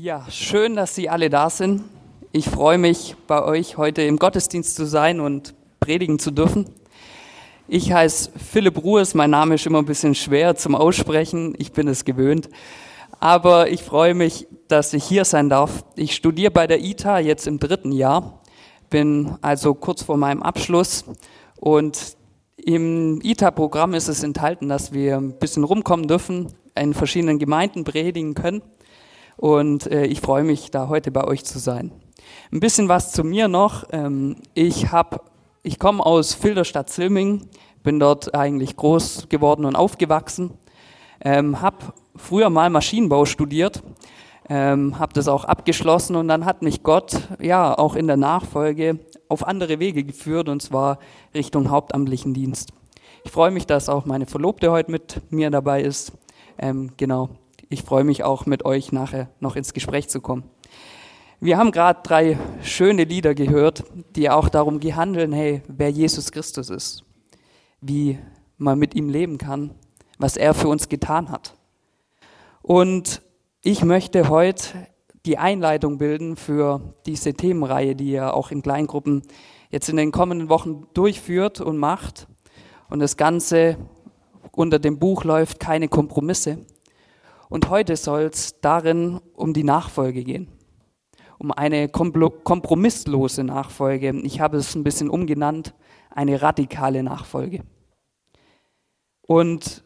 Ja, 0.00 0.24
schön, 0.30 0.76
dass 0.76 0.94
Sie 0.94 1.08
alle 1.08 1.28
da 1.28 1.50
sind. 1.50 1.82
Ich 2.30 2.48
freue 2.48 2.78
mich, 2.78 3.16
bei 3.26 3.42
euch 3.42 3.78
heute 3.78 4.02
im 4.02 4.20
Gottesdienst 4.20 4.76
zu 4.76 4.86
sein 4.86 5.18
und 5.18 5.56
predigen 5.80 6.20
zu 6.20 6.30
dürfen. 6.30 6.66
Ich 7.66 7.90
heiße 7.92 8.30
Philipp 8.36 8.80
Ruhes, 8.84 9.14
mein 9.14 9.30
Name 9.30 9.56
ist 9.56 9.66
immer 9.66 9.80
ein 9.80 9.86
bisschen 9.86 10.14
schwer 10.14 10.54
zum 10.54 10.76
Aussprechen, 10.76 11.56
ich 11.58 11.72
bin 11.72 11.88
es 11.88 12.04
gewöhnt. 12.04 12.48
Aber 13.18 13.70
ich 13.70 13.82
freue 13.82 14.14
mich, 14.14 14.46
dass 14.68 14.94
ich 14.94 15.02
hier 15.02 15.24
sein 15.24 15.48
darf. 15.48 15.84
Ich 15.96 16.14
studiere 16.14 16.52
bei 16.52 16.68
der 16.68 16.80
ITA 16.80 17.18
jetzt 17.18 17.48
im 17.48 17.58
dritten 17.58 17.90
Jahr, 17.90 18.40
bin 18.90 19.36
also 19.40 19.74
kurz 19.74 20.02
vor 20.04 20.16
meinem 20.16 20.44
Abschluss 20.44 21.06
und 21.56 22.16
im 22.56 23.20
ITA-Programm 23.20 23.94
ist 23.94 24.06
es 24.06 24.22
enthalten, 24.22 24.68
dass 24.68 24.92
wir 24.92 25.16
ein 25.16 25.36
bisschen 25.40 25.64
rumkommen 25.64 26.06
dürfen, 26.06 26.54
in 26.76 26.94
verschiedenen 26.94 27.40
Gemeinden 27.40 27.82
predigen 27.82 28.34
können. 28.34 28.62
Und 29.38 29.86
äh, 29.86 30.04
ich 30.04 30.20
freue 30.20 30.42
mich, 30.42 30.72
da 30.72 30.88
heute 30.88 31.12
bei 31.12 31.24
euch 31.24 31.44
zu 31.44 31.60
sein. 31.60 31.92
Ein 32.52 32.58
bisschen 32.58 32.88
was 32.88 33.12
zu 33.12 33.22
mir 33.22 33.46
noch. 33.46 33.84
Ähm, 33.92 34.36
ich 34.52 34.90
habe, 34.90 35.20
ich 35.62 35.78
komme 35.78 36.04
aus 36.04 36.34
Filderstadt-Silming, 36.34 37.46
bin 37.84 38.00
dort 38.00 38.34
eigentlich 38.34 38.74
groß 38.74 39.28
geworden 39.28 39.64
und 39.64 39.76
aufgewachsen. 39.76 40.50
Ähm, 41.20 41.60
habe 41.60 41.76
früher 42.16 42.50
mal 42.50 42.68
Maschinenbau 42.68 43.26
studiert, 43.26 43.80
ähm, 44.48 44.98
habe 44.98 45.12
das 45.12 45.28
auch 45.28 45.44
abgeschlossen 45.44 46.16
und 46.16 46.26
dann 46.26 46.44
hat 46.44 46.62
mich 46.62 46.82
Gott 46.82 47.16
ja 47.40 47.78
auch 47.78 47.94
in 47.94 48.08
der 48.08 48.16
Nachfolge 48.16 48.98
auf 49.28 49.46
andere 49.46 49.78
Wege 49.78 50.02
geführt 50.02 50.48
und 50.48 50.62
zwar 50.62 50.98
Richtung 51.32 51.70
hauptamtlichen 51.70 52.34
Dienst. 52.34 52.72
Ich 53.24 53.30
freue 53.30 53.52
mich, 53.52 53.66
dass 53.66 53.88
auch 53.88 54.04
meine 54.04 54.26
Verlobte 54.26 54.72
heute 54.72 54.90
mit 54.90 55.20
mir 55.30 55.50
dabei 55.50 55.82
ist. 55.82 56.12
Ähm, 56.58 56.90
genau, 56.96 57.30
ich 57.68 57.82
freue 57.82 58.04
mich 58.04 58.24
auch 58.24 58.46
mit 58.46 58.64
euch 58.64 58.92
nachher 58.92 59.28
noch 59.40 59.56
ins 59.56 59.74
Gespräch 59.74 60.08
zu 60.08 60.20
kommen. 60.20 60.44
Wir 61.40 61.58
haben 61.58 61.70
gerade 61.70 62.00
drei 62.02 62.38
schöne 62.62 63.04
Lieder 63.04 63.34
gehört, 63.34 63.84
die 64.16 64.30
auch 64.30 64.48
darum 64.48 64.80
gehandeln, 64.80 65.32
hey, 65.32 65.62
wer 65.68 65.90
Jesus 65.90 66.32
Christus 66.32 66.70
ist, 66.70 67.04
wie 67.80 68.18
man 68.56 68.78
mit 68.78 68.94
ihm 68.94 69.08
leben 69.08 69.38
kann, 69.38 69.74
was 70.18 70.36
er 70.36 70.54
für 70.54 70.68
uns 70.68 70.88
getan 70.88 71.30
hat. 71.30 71.54
Und 72.62 73.22
ich 73.62 73.84
möchte 73.84 74.28
heute 74.28 74.88
die 75.26 75.38
Einleitung 75.38 75.98
bilden 75.98 76.36
für 76.36 76.94
diese 77.06 77.34
Themenreihe, 77.34 77.94
die 77.94 78.12
ihr 78.12 78.34
auch 78.34 78.50
in 78.50 78.62
Kleingruppen 78.62 79.22
jetzt 79.70 79.88
in 79.88 79.96
den 79.96 80.10
kommenden 80.10 80.48
Wochen 80.48 80.86
durchführt 80.94 81.60
und 81.60 81.76
macht. 81.76 82.26
Und 82.88 83.00
das 83.00 83.16
Ganze 83.16 83.76
unter 84.52 84.78
dem 84.78 84.98
Buch 84.98 85.24
läuft 85.24 85.60
keine 85.60 85.88
Kompromisse. 85.88 86.64
Und 87.48 87.70
heute 87.70 87.96
soll 87.96 88.22
es 88.22 88.60
darin 88.60 89.20
um 89.34 89.54
die 89.54 89.64
Nachfolge 89.64 90.22
gehen, 90.24 90.48
um 91.38 91.50
eine 91.52 91.88
kompromisslose 91.88 93.44
Nachfolge. 93.44 94.10
Ich 94.22 94.40
habe 94.40 94.58
es 94.58 94.74
ein 94.74 94.84
bisschen 94.84 95.08
umgenannt, 95.08 95.74
eine 96.10 96.42
radikale 96.42 97.02
Nachfolge. 97.02 97.62
Und 99.22 99.84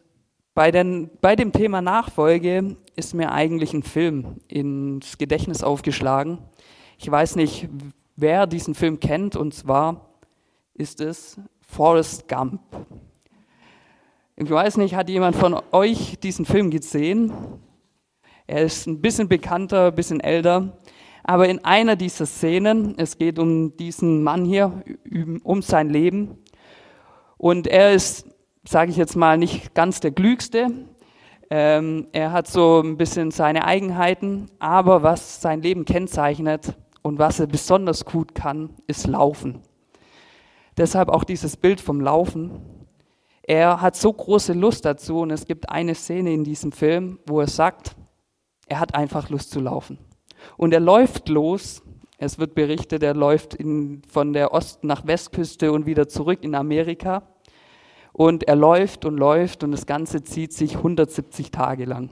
bei, 0.53 0.71
den, 0.71 1.09
bei 1.21 1.35
dem 1.35 1.51
Thema 1.51 1.81
Nachfolge 1.81 2.75
ist 2.95 3.13
mir 3.13 3.31
eigentlich 3.31 3.73
ein 3.73 3.83
Film 3.83 4.37
ins 4.47 5.17
Gedächtnis 5.17 5.63
aufgeschlagen. 5.63 6.39
Ich 6.97 7.09
weiß 7.09 7.35
nicht, 7.35 7.69
wer 8.15 8.45
diesen 8.45 8.75
Film 8.75 8.99
kennt, 8.99 9.35
und 9.35 9.53
zwar 9.53 10.09
ist 10.73 11.01
es 11.01 11.39
Forrest 11.61 12.27
Gump. 12.27 12.61
Ich 14.35 14.49
weiß 14.49 14.77
nicht, 14.77 14.95
hat 14.95 15.09
jemand 15.09 15.35
von 15.35 15.55
euch 15.71 16.17
diesen 16.19 16.45
Film 16.45 16.71
gesehen? 16.71 17.31
Er 18.47 18.63
ist 18.63 18.87
ein 18.87 18.99
bisschen 18.99 19.27
bekannter, 19.27 19.87
ein 19.89 19.95
bisschen 19.95 20.21
älter. 20.21 20.75
Aber 21.23 21.47
in 21.47 21.63
einer 21.63 21.95
dieser 21.95 22.25
Szenen, 22.25 22.95
es 22.97 23.19
geht 23.19 23.37
um 23.37 23.77
diesen 23.77 24.23
Mann 24.23 24.43
hier, 24.43 24.83
um 25.43 25.61
sein 25.61 25.91
Leben. 25.91 26.39
Und 27.37 27.67
er 27.67 27.93
ist, 27.93 28.27
sage 28.67 28.89
ich 28.89 28.97
jetzt 28.97 29.15
mal, 29.15 29.37
nicht 29.37 29.75
ganz 29.75 29.99
der 29.99 30.11
Klügste. 30.11 30.87
Ähm, 31.51 32.07
er 32.11 32.31
hat 32.31 32.47
so 32.47 32.81
ein 32.81 32.97
bisschen 32.97 33.29
seine 33.29 33.65
Eigenheiten. 33.65 34.47
Aber 34.57 35.03
was 35.03 35.43
sein 35.43 35.61
Leben 35.61 35.85
kennzeichnet 35.85 36.73
und 37.03 37.19
was 37.19 37.39
er 37.39 37.45
besonders 37.45 38.03
gut 38.03 38.33
kann, 38.33 38.71
ist 38.87 39.05
Laufen. 39.05 39.61
Deshalb 40.75 41.09
auch 41.09 41.23
dieses 41.23 41.55
Bild 41.55 41.79
vom 41.79 42.01
Laufen. 42.01 42.72
Er 43.45 43.81
hat 43.81 43.95
so 43.97 44.11
große 44.11 44.53
Lust 44.53 44.85
dazu 44.85 45.19
und 45.19 45.31
es 45.31 45.45
gibt 45.45 45.69
eine 45.69 45.95
Szene 45.95 46.33
in 46.33 46.45
diesem 46.45 46.71
Film, 46.71 47.19
wo 47.25 47.41
er 47.41 47.47
sagt, 47.47 47.95
er 48.67 48.79
hat 48.79 48.95
einfach 48.95 49.29
Lust 49.29 49.51
zu 49.51 49.59
laufen. 49.59 49.97
Und 50.55 50.73
er 50.73 50.79
läuft 50.79 51.27
los. 51.27 51.81
Es 52.17 52.39
wird 52.39 52.55
berichtet, 52.55 53.03
er 53.03 53.13
läuft 53.13 53.53
in, 53.53 54.01
von 54.07 54.31
der 54.31 54.53
Ost- 54.53 54.85
nach 54.85 55.05
Westküste 55.05 55.73
und 55.73 55.85
wieder 55.85 56.07
zurück 56.07 56.39
in 56.41 56.55
Amerika. 56.55 57.23
Und 58.13 58.47
er 58.47 58.55
läuft 58.55 59.03
und 59.03 59.17
läuft 59.17 59.63
und 59.63 59.71
das 59.71 59.85
Ganze 59.85 60.23
zieht 60.23 60.53
sich 60.53 60.77
170 60.77 61.51
Tage 61.51 61.83
lang. 61.83 62.11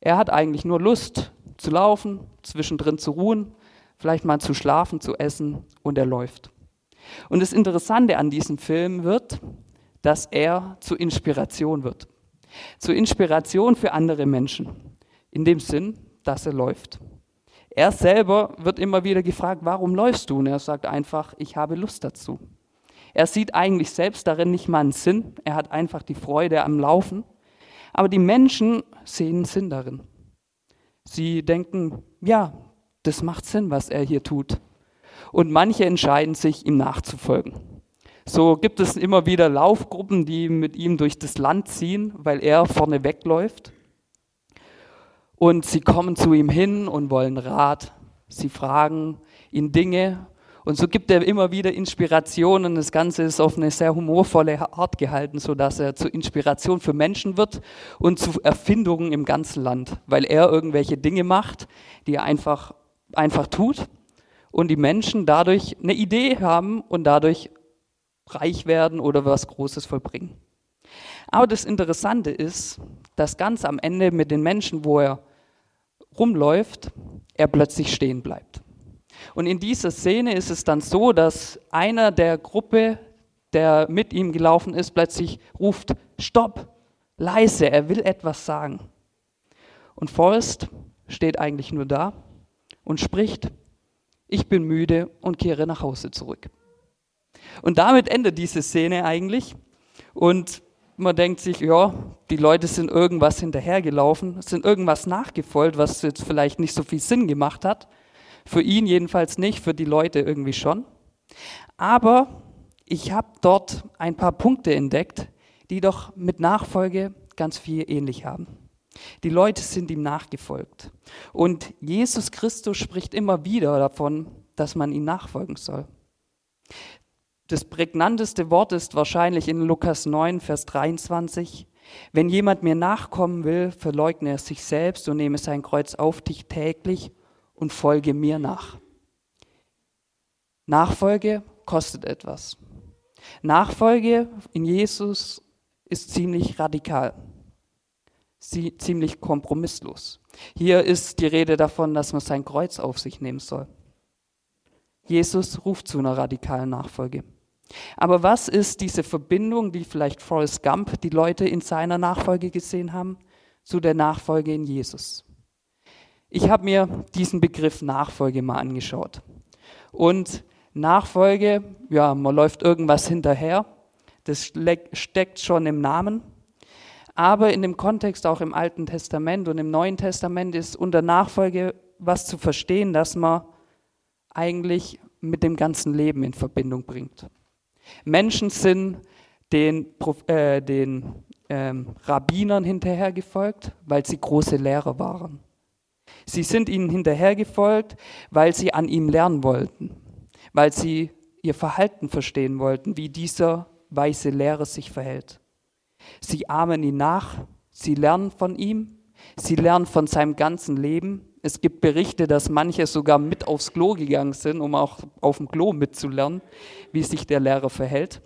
Er 0.00 0.16
hat 0.16 0.30
eigentlich 0.30 0.64
nur 0.64 0.80
Lust 0.80 1.32
zu 1.56 1.70
laufen, 1.70 2.20
zwischendrin 2.42 2.98
zu 2.98 3.12
ruhen, 3.12 3.54
vielleicht 3.98 4.24
mal 4.24 4.40
zu 4.40 4.54
schlafen, 4.54 5.00
zu 5.00 5.14
essen 5.14 5.64
und 5.82 5.98
er 5.98 6.06
läuft. 6.06 6.50
Und 7.28 7.40
das 7.40 7.52
Interessante 7.52 8.16
an 8.16 8.30
diesem 8.30 8.58
Film 8.58 9.04
wird, 9.04 9.40
dass 10.02 10.26
er 10.26 10.76
zur 10.80 11.00
Inspiration 11.00 11.84
wird. 11.84 12.08
Zur 12.78 12.94
Inspiration 12.94 13.76
für 13.76 13.92
andere 13.92 14.26
Menschen. 14.26 14.68
In 15.30 15.44
dem 15.44 15.60
Sinn, 15.60 15.98
dass 16.24 16.46
er 16.46 16.52
läuft. 16.52 17.00
Er 17.70 17.90
selber 17.90 18.54
wird 18.58 18.78
immer 18.78 19.04
wieder 19.04 19.22
gefragt, 19.22 19.62
warum 19.64 19.94
läufst 19.94 20.28
du? 20.28 20.38
Und 20.38 20.46
er 20.46 20.58
sagt 20.58 20.84
einfach, 20.84 21.34
ich 21.38 21.56
habe 21.56 21.74
Lust 21.74 22.04
dazu. 22.04 22.38
Er 23.14 23.26
sieht 23.26 23.54
eigentlich 23.54 23.90
selbst 23.90 24.26
darin 24.26 24.50
nicht 24.50 24.68
mal 24.68 24.80
einen 24.80 24.92
Sinn. 24.92 25.34
Er 25.44 25.54
hat 25.54 25.70
einfach 25.70 26.02
die 26.02 26.14
Freude 26.14 26.64
am 26.64 26.78
Laufen. 26.78 27.24
Aber 27.92 28.08
die 28.08 28.18
Menschen 28.18 28.82
sehen 29.04 29.44
Sinn 29.44 29.70
darin. 29.70 30.02
Sie 31.04 31.42
denken, 31.42 32.02
ja, 32.20 32.52
das 33.02 33.22
macht 33.22 33.44
Sinn, 33.44 33.70
was 33.70 33.88
er 33.88 34.02
hier 34.02 34.22
tut. 34.22 34.60
Und 35.30 35.50
manche 35.50 35.84
entscheiden 35.84 36.34
sich, 36.34 36.66
ihm 36.66 36.76
nachzufolgen. 36.76 37.71
So 38.24 38.56
gibt 38.56 38.78
es 38.78 38.96
immer 38.96 39.26
wieder 39.26 39.48
Laufgruppen, 39.48 40.24
die 40.24 40.48
mit 40.48 40.76
ihm 40.76 40.96
durch 40.96 41.18
das 41.18 41.38
Land 41.38 41.68
ziehen, 41.68 42.12
weil 42.16 42.42
er 42.42 42.66
vorne 42.66 43.02
wegläuft. 43.02 43.72
Und 45.36 45.64
sie 45.64 45.80
kommen 45.80 46.14
zu 46.14 46.32
ihm 46.32 46.48
hin 46.48 46.86
und 46.86 47.10
wollen 47.10 47.36
Rat. 47.36 47.92
Sie 48.28 48.48
fragen 48.48 49.18
ihn 49.50 49.72
Dinge. 49.72 50.26
Und 50.64 50.76
so 50.76 50.86
gibt 50.86 51.10
er 51.10 51.26
immer 51.26 51.50
wieder 51.50 51.72
Inspirationen. 51.72 52.76
Das 52.76 52.92
Ganze 52.92 53.24
ist 53.24 53.40
auf 53.40 53.56
eine 53.56 53.72
sehr 53.72 53.92
humorvolle 53.92 54.72
Art 54.72 54.98
gehalten, 54.98 55.40
sodass 55.40 55.80
er 55.80 55.96
zur 55.96 56.14
Inspiration 56.14 56.78
für 56.78 56.92
Menschen 56.92 57.36
wird 57.36 57.60
und 57.98 58.20
zu 58.20 58.40
Erfindungen 58.42 59.12
im 59.12 59.24
ganzen 59.24 59.64
Land, 59.64 60.00
weil 60.06 60.24
er 60.24 60.48
irgendwelche 60.48 60.96
Dinge 60.96 61.24
macht, 61.24 61.66
die 62.06 62.14
er 62.14 62.22
einfach, 62.22 62.76
einfach 63.12 63.48
tut 63.48 63.88
und 64.52 64.68
die 64.68 64.76
Menschen 64.76 65.26
dadurch 65.26 65.76
eine 65.82 65.94
Idee 65.94 66.36
haben 66.36 66.82
und 66.82 67.02
dadurch 67.02 67.50
reich 68.28 68.66
werden 68.66 69.00
oder 69.00 69.24
was 69.24 69.46
Großes 69.46 69.86
vollbringen. 69.86 70.36
Aber 71.28 71.46
das 71.46 71.64
Interessante 71.64 72.30
ist, 72.30 72.80
dass 73.16 73.36
ganz 73.36 73.64
am 73.64 73.78
Ende 73.78 74.10
mit 74.10 74.30
den 74.30 74.42
Menschen, 74.42 74.84
wo 74.84 75.00
er 75.00 75.20
rumläuft, 76.18 76.90
er 77.34 77.46
plötzlich 77.46 77.94
stehen 77.94 78.22
bleibt. 78.22 78.62
Und 79.34 79.46
in 79.46 79.58
dieser 79.58 79.90
Szene 79.90 80.34
ist 80.34 80.50
es 80.50 80.64
dann 80.64 80.80
so, 80.80 81.12
dass 81.12 81.58
einer 81.70 82.10
der 82.10 82.38
Gruppe, 82.38 82.98
der 83.52 83.86
mit 83.88 84.12
ihm 84.12 84.32
gelaufen 84.32 84.74
ist, 84.74 84.92
plötzlich 84.92 85.38
ruft, 85.58 85.94
Stopp, 86.18 86.68
leise, 87.16 87.70
er 87.70 87.88
will 87.88 88.00
etwas 88.00 88.44
sagen. 88.44 88.80
Und 89.94 90.10
Forrest 90.10 90.68
steht 91.06 91.38
eigentlich 91.38 91.72
nur 91.72 91.86
da 91.86 92.12
und 92.84 93.00
spricht, 93.00 93.50
ich 94.28 94.48
bin 94.48 94.64
müde 94.64 95.10
und 95.20 95.38
kehre 95.38 95.66
nach 95.66 95.82
Hause 95.82 96.10
zurück. 96.10 96.48
Und 97.60 97.78
damit 97.78 98.08
endet 98.08 98.38
diese 98.38 98.62
Szene 98.62 99.04
eigentlich. 99.04 99.54
Und 100.14 100.62
man 100.96 101.16
denkt 101.16 101.40
sich, 101.40 101.60
ja, 101.60 101.94
die 102.30 102.36
Leute 102.36 102.66
sind 102.66 102.90
irgendwas 102.90 103.40
hinterhergelaufen, 103.40 104.40
sind 104.42 104.64
irgendwas 104.64 105.06
nachgefolgt, 105.06 105.76
was 105.76 106.02
jetzt 106.02 106.24
vielleicht 106.24 106.58
nicht 106.58 106.74
so 106.74 106.82
viel 106.82 107.00
Sinn 107.00 107.28
gemacht 107.28 107.64
hat. 107.64 107.88
Für 108.46 108.62
ihn 108.62 108.86
jedenfalls 108.86 109.38
nicht, 109.38 109.60
für 109.60 109.74
die 109.74 109.84
Leute 109.84 110.20
irgendwie 110.20 110.52
schon. 110.52 110.84
Aber 111.76 112.42
ich 112.84 113.12
habe 113.12 113.28
dort 113.40 113.84
ein 113.98 114.16
paar 114.16 114.32
Punkte 114.32 114.74
entdeckt, 114.74 115.28
die 115.70 115.80
doch 115.80 116.14
mit 116.16 116.40
Nachfolge 116.40 117.14
ganz 117.36 117.58
viel 117.58 117.84
ähnlich 117.90 118.24
haben. 118.24 118.46
Die 119.22 119.30
Leute 119.30 119.62
sind 119.62 119.90
ihm 119.90 120.02
nachgefolgt. 120.02 120.90
Und 121.32 121.72
Jesus 121.80 122.30
Christus 122.30 122.76
spricht 122.76 123.14
immer 123.14 123.44
wieder 123.44 123.78
davon, 123.78 124.26
dass 124.56 124.74
man 124.74 124.92
ihm 124.92 125.04
nachfolgen 125.04 125.56
soll. 125.56 125.86
Das 127.52 127.66
prägnanteste 127.66 128.50
Wort 128.50 128.72
ist 128.72 128.94
wahrscheinlich 128.94 129.46
in 129.46 129.60
Lukas 129.60 130.06
9, 130.06 130.40
Vers 130.40 130.64
23. 130.64 131.68
Wenn 132.10 132.30
jemand 132.30 132.62
mir 132.62 132.74
nachkommen 132.74 133.44
will, 133.44 133.72
verleugne 133.72 134.30
er 134.30 134.38
sich 134.38 134.64
selbst 134.64 135.06
und 135.06 135.18
nehme 135.18 135.36
sein 135.36 135.60
Kreuz 135.60 135.94
auf 135.94 136.22
dich 136.22 136.46
täglich 136.46 137.12
und 137.52 137.70
folge 137.70 138.14
mir 138.14 138.38
nach. 138.38 138.78
Nachfolge 140.64 141.42
kostet 141.66 142.06
etwas. 142.06 142.56
Nachfolge 143.42 144.30
in 144.54 144.64
Jesus 144.64 145.44
ist 145.84 146.08
ziemlich 146.08 146.58
radikal, 146.58 147.12
sie, 148.38 148.78
ziemlich 148.78 149.20
kompromisslos. 149.20 150.22
Hier 150.56 150.84
ist 150.84 151.18
die 151.18 151.26
Rede 151.26 151.58
davon, 151.58 151.92
dass 151.92 152.14
man 152.14 152.22
sein 152.22 152.46
Kreuz 152.46 152.78
auf 152.78 152.98
sich 152.98 153.20
nehmen 153.20 153.40
soll. 153.40 153.68
Jesus 155.04 155.66
ruft 155.66 155.86
zu 155.86 155.98
einer 155.98 156.16
radikalen 156.16 156.70
Nachfolge. 156.70 157.24
Aber 157.96 158.22
was 158.22 158.48
ist 158.48 158.80
diese 158.80 159.02
Verbindung, 159.02 159.72
die 159.72 159.84
vielleicht 159.84 160.22
Forrest 160.22 160.62
Gump 160.62 161.00
die 161.00 161.10
Leute 161.10 161.46
in 161.46 161.60
seiner 161.60 161.98
Nachfolge 161.98 162.50
gesehen 162.50 162.92
haben, 162.92 163.18
zu 163.62 163.80
der 163.80 163.94
Nachfolge 163.94 164.52
in 164.52 164.64
Jesus? 164.64 165.24
Ich 166.30 166.48
habe 166.48 166.64
mir 166.64 167.04
diesen 167.14 167.40
Begriff 167.40 167.82
Nachfolge 167.82 168.42
mal 168.42 168.58
angeschaut. 168.58 169.22
Und 169.90 170.44
Nachfolge, 170.72 171.62
ja, 171.90 172.14
man 172.14 172.34
läuft 172.34 172.62
irgendwas 172.62 173.06
hinterher, 173.06 173.66
das 174.24 174.52
steckt 174.92 175.40
schon 175.40 175.66
im 175.66 175.80
Namen. 175.80 176.22
Aber 177.14 177.52
in 177.52 177.60
dem 177.60 177.76
Kontext 177.76 178.26
auch 178.26 178.40
im 178.40 178.54
Alten 178.54 178.86
Testament 178.86 179.48
und 179.48 179.58
im 179.58 179.70
Neuen 179.70 179.98
Testament 179.98 180.54
ist 180.54 180.76
unter 180.76 181.02
Nachfolge 181.02 181.74
was 181.98 182.26
zu 182.26 182.38
verstehen, 182.38 182.92
dass 182.92 183.14
man 183.14 183.42
eigentlich 184.30 184.98
mit 185.20 185.42
dem 185.42 185.56
ganzen 185.56 185.94
Leben 185.94 186.24
in 186.24 186.32
Verbindung 186.32 186.84
bringt. 186.84 187.28
Menschen 188.04 188.50
sind 188.50 188.98
den, 189.52 189.94
äh, 190.26 190.62
den 190.62 191.24
ähm, 191.48 191.94
Rabbinern 192.04 192.64
hinterhergefolgt, 192.64 193.72
weil 193.84 194.06
sie 194.06 194.20
große 194.20 194.56
Lehrer 194.56 194.98
waren. 194.98 195.40
Sie 196.26 196.42
sind 196.42 196.68
ihnen 196.68 196.88
hinterhergefolgt, 196.88 197.96
weil 198.30 198.54
sie 198.54 198.72
an 198.72 198.88
ihm 198.88 199.08
lernen 199.08 199.44
wollten, 199.44 199.90
weil 200.52 200.72
sie 200.72 201.10
ihr 201.42 201.54
Verhalten 201.54 202.08
verstehen 202.08 202.58
wollten, 202.58 202.96
wie 202.96 203.08
dieser 203.08 203.66
weise 203.90 204.30
Lehrer 204.30 204.64
sich 204.64 204.90
verhält. 204.90 205.40
Sie 206.20 206.48
ahmen 206.48 206.82
ihn 206.82 206.96
nach, 206.96 207.46
sie 207.70 207.94
lernen 207.94 208.30
von 208.30 208.56
ihm, 208.56 208.98
sie 209.36 209.56
lernen 209.56 209.86
von 209.86 210.06
seinem 210.06 210.36
ganzen 210.36 210.76
Leben. 210.76 211.28
Es 211.44 211.60
gibt 211.60 211.80
Berichte, 211.80 212.28
dass 212.28 212.48
manche 212.48 212.86
sogar 212.86 213.18
mit 213.18 213.48
aufs 213.48 213.72
Klo 213.72 213.94
gegangen 213.94 214.32
sind, 214.32 214.60
um 214.60 214.76
auch 214.76 215.00
auf 215.20 215.38
dem 215.38 215.48
Klo 215.48 215.72
mitzulernen, 215.72 216.40
wie 216.92 217.02
sich 217.02 217.26
der 217.26 217.40
Lehrer 217.40 217.68
verhält. 217.68 218.22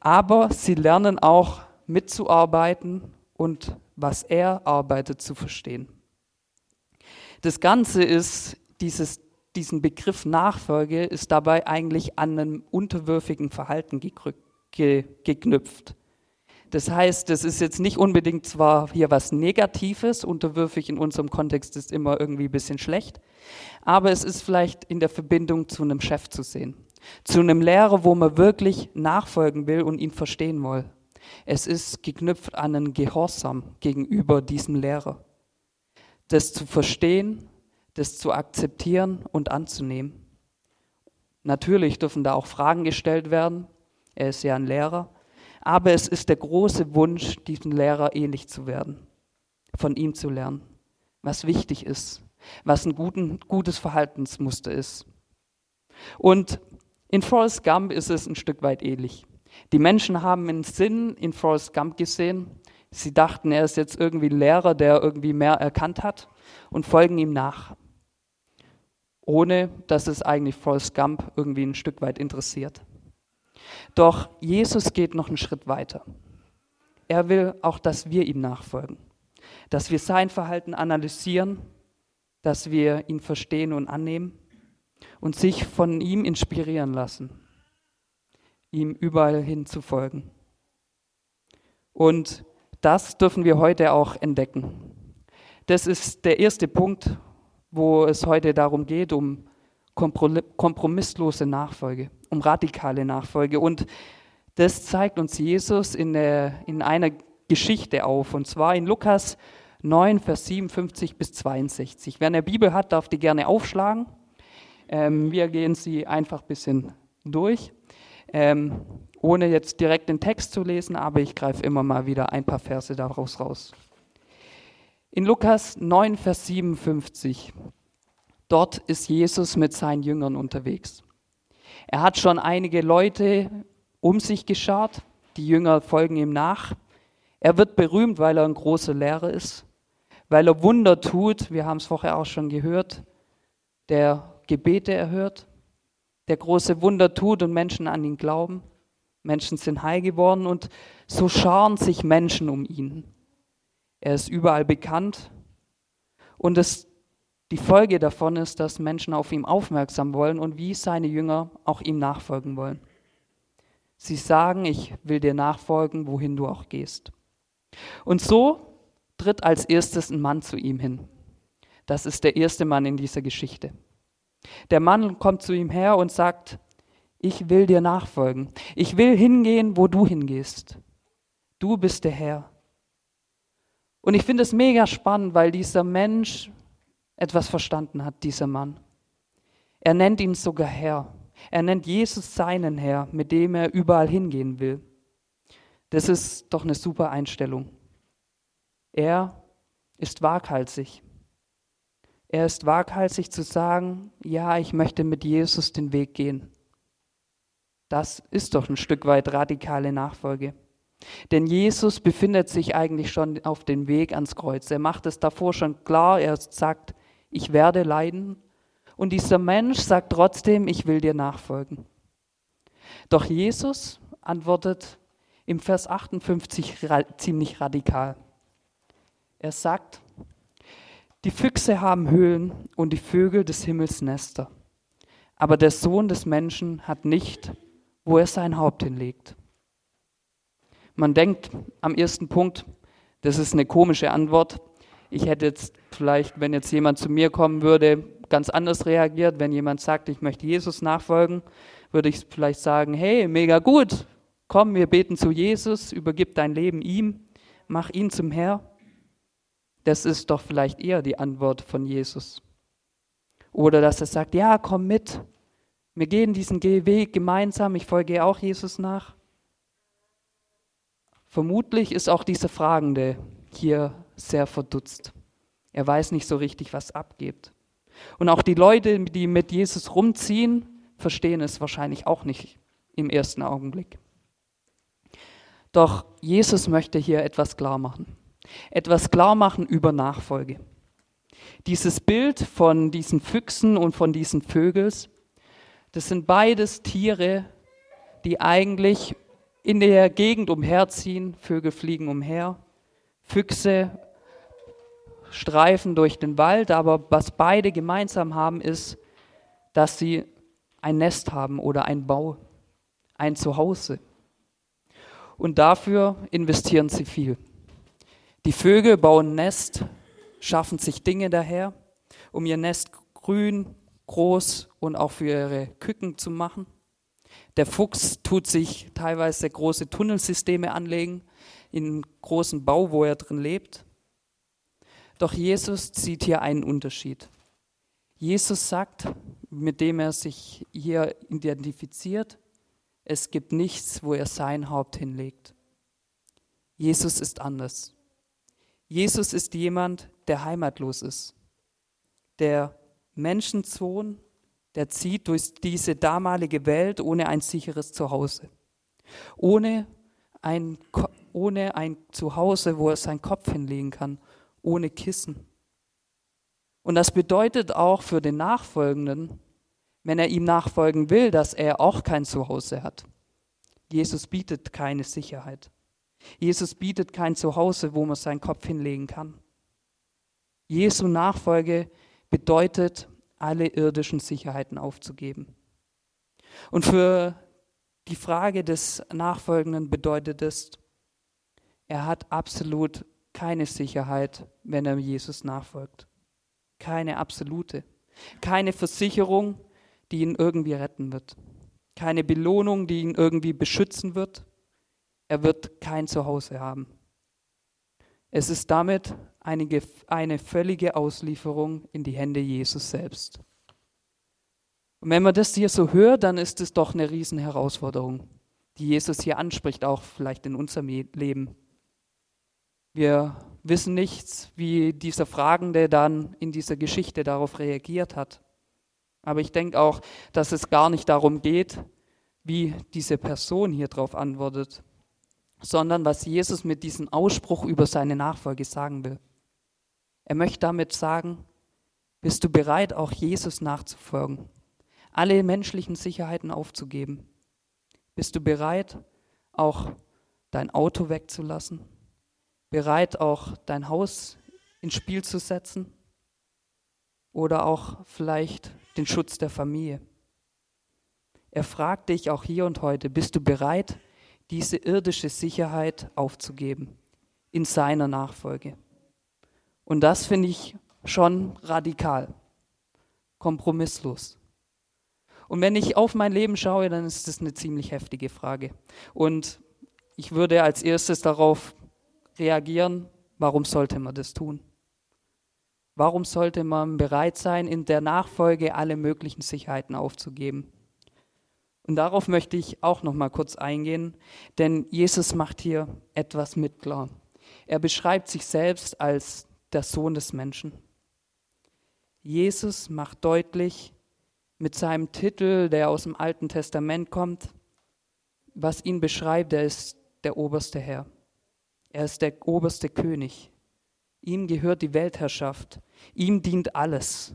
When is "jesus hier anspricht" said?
418.88-419.84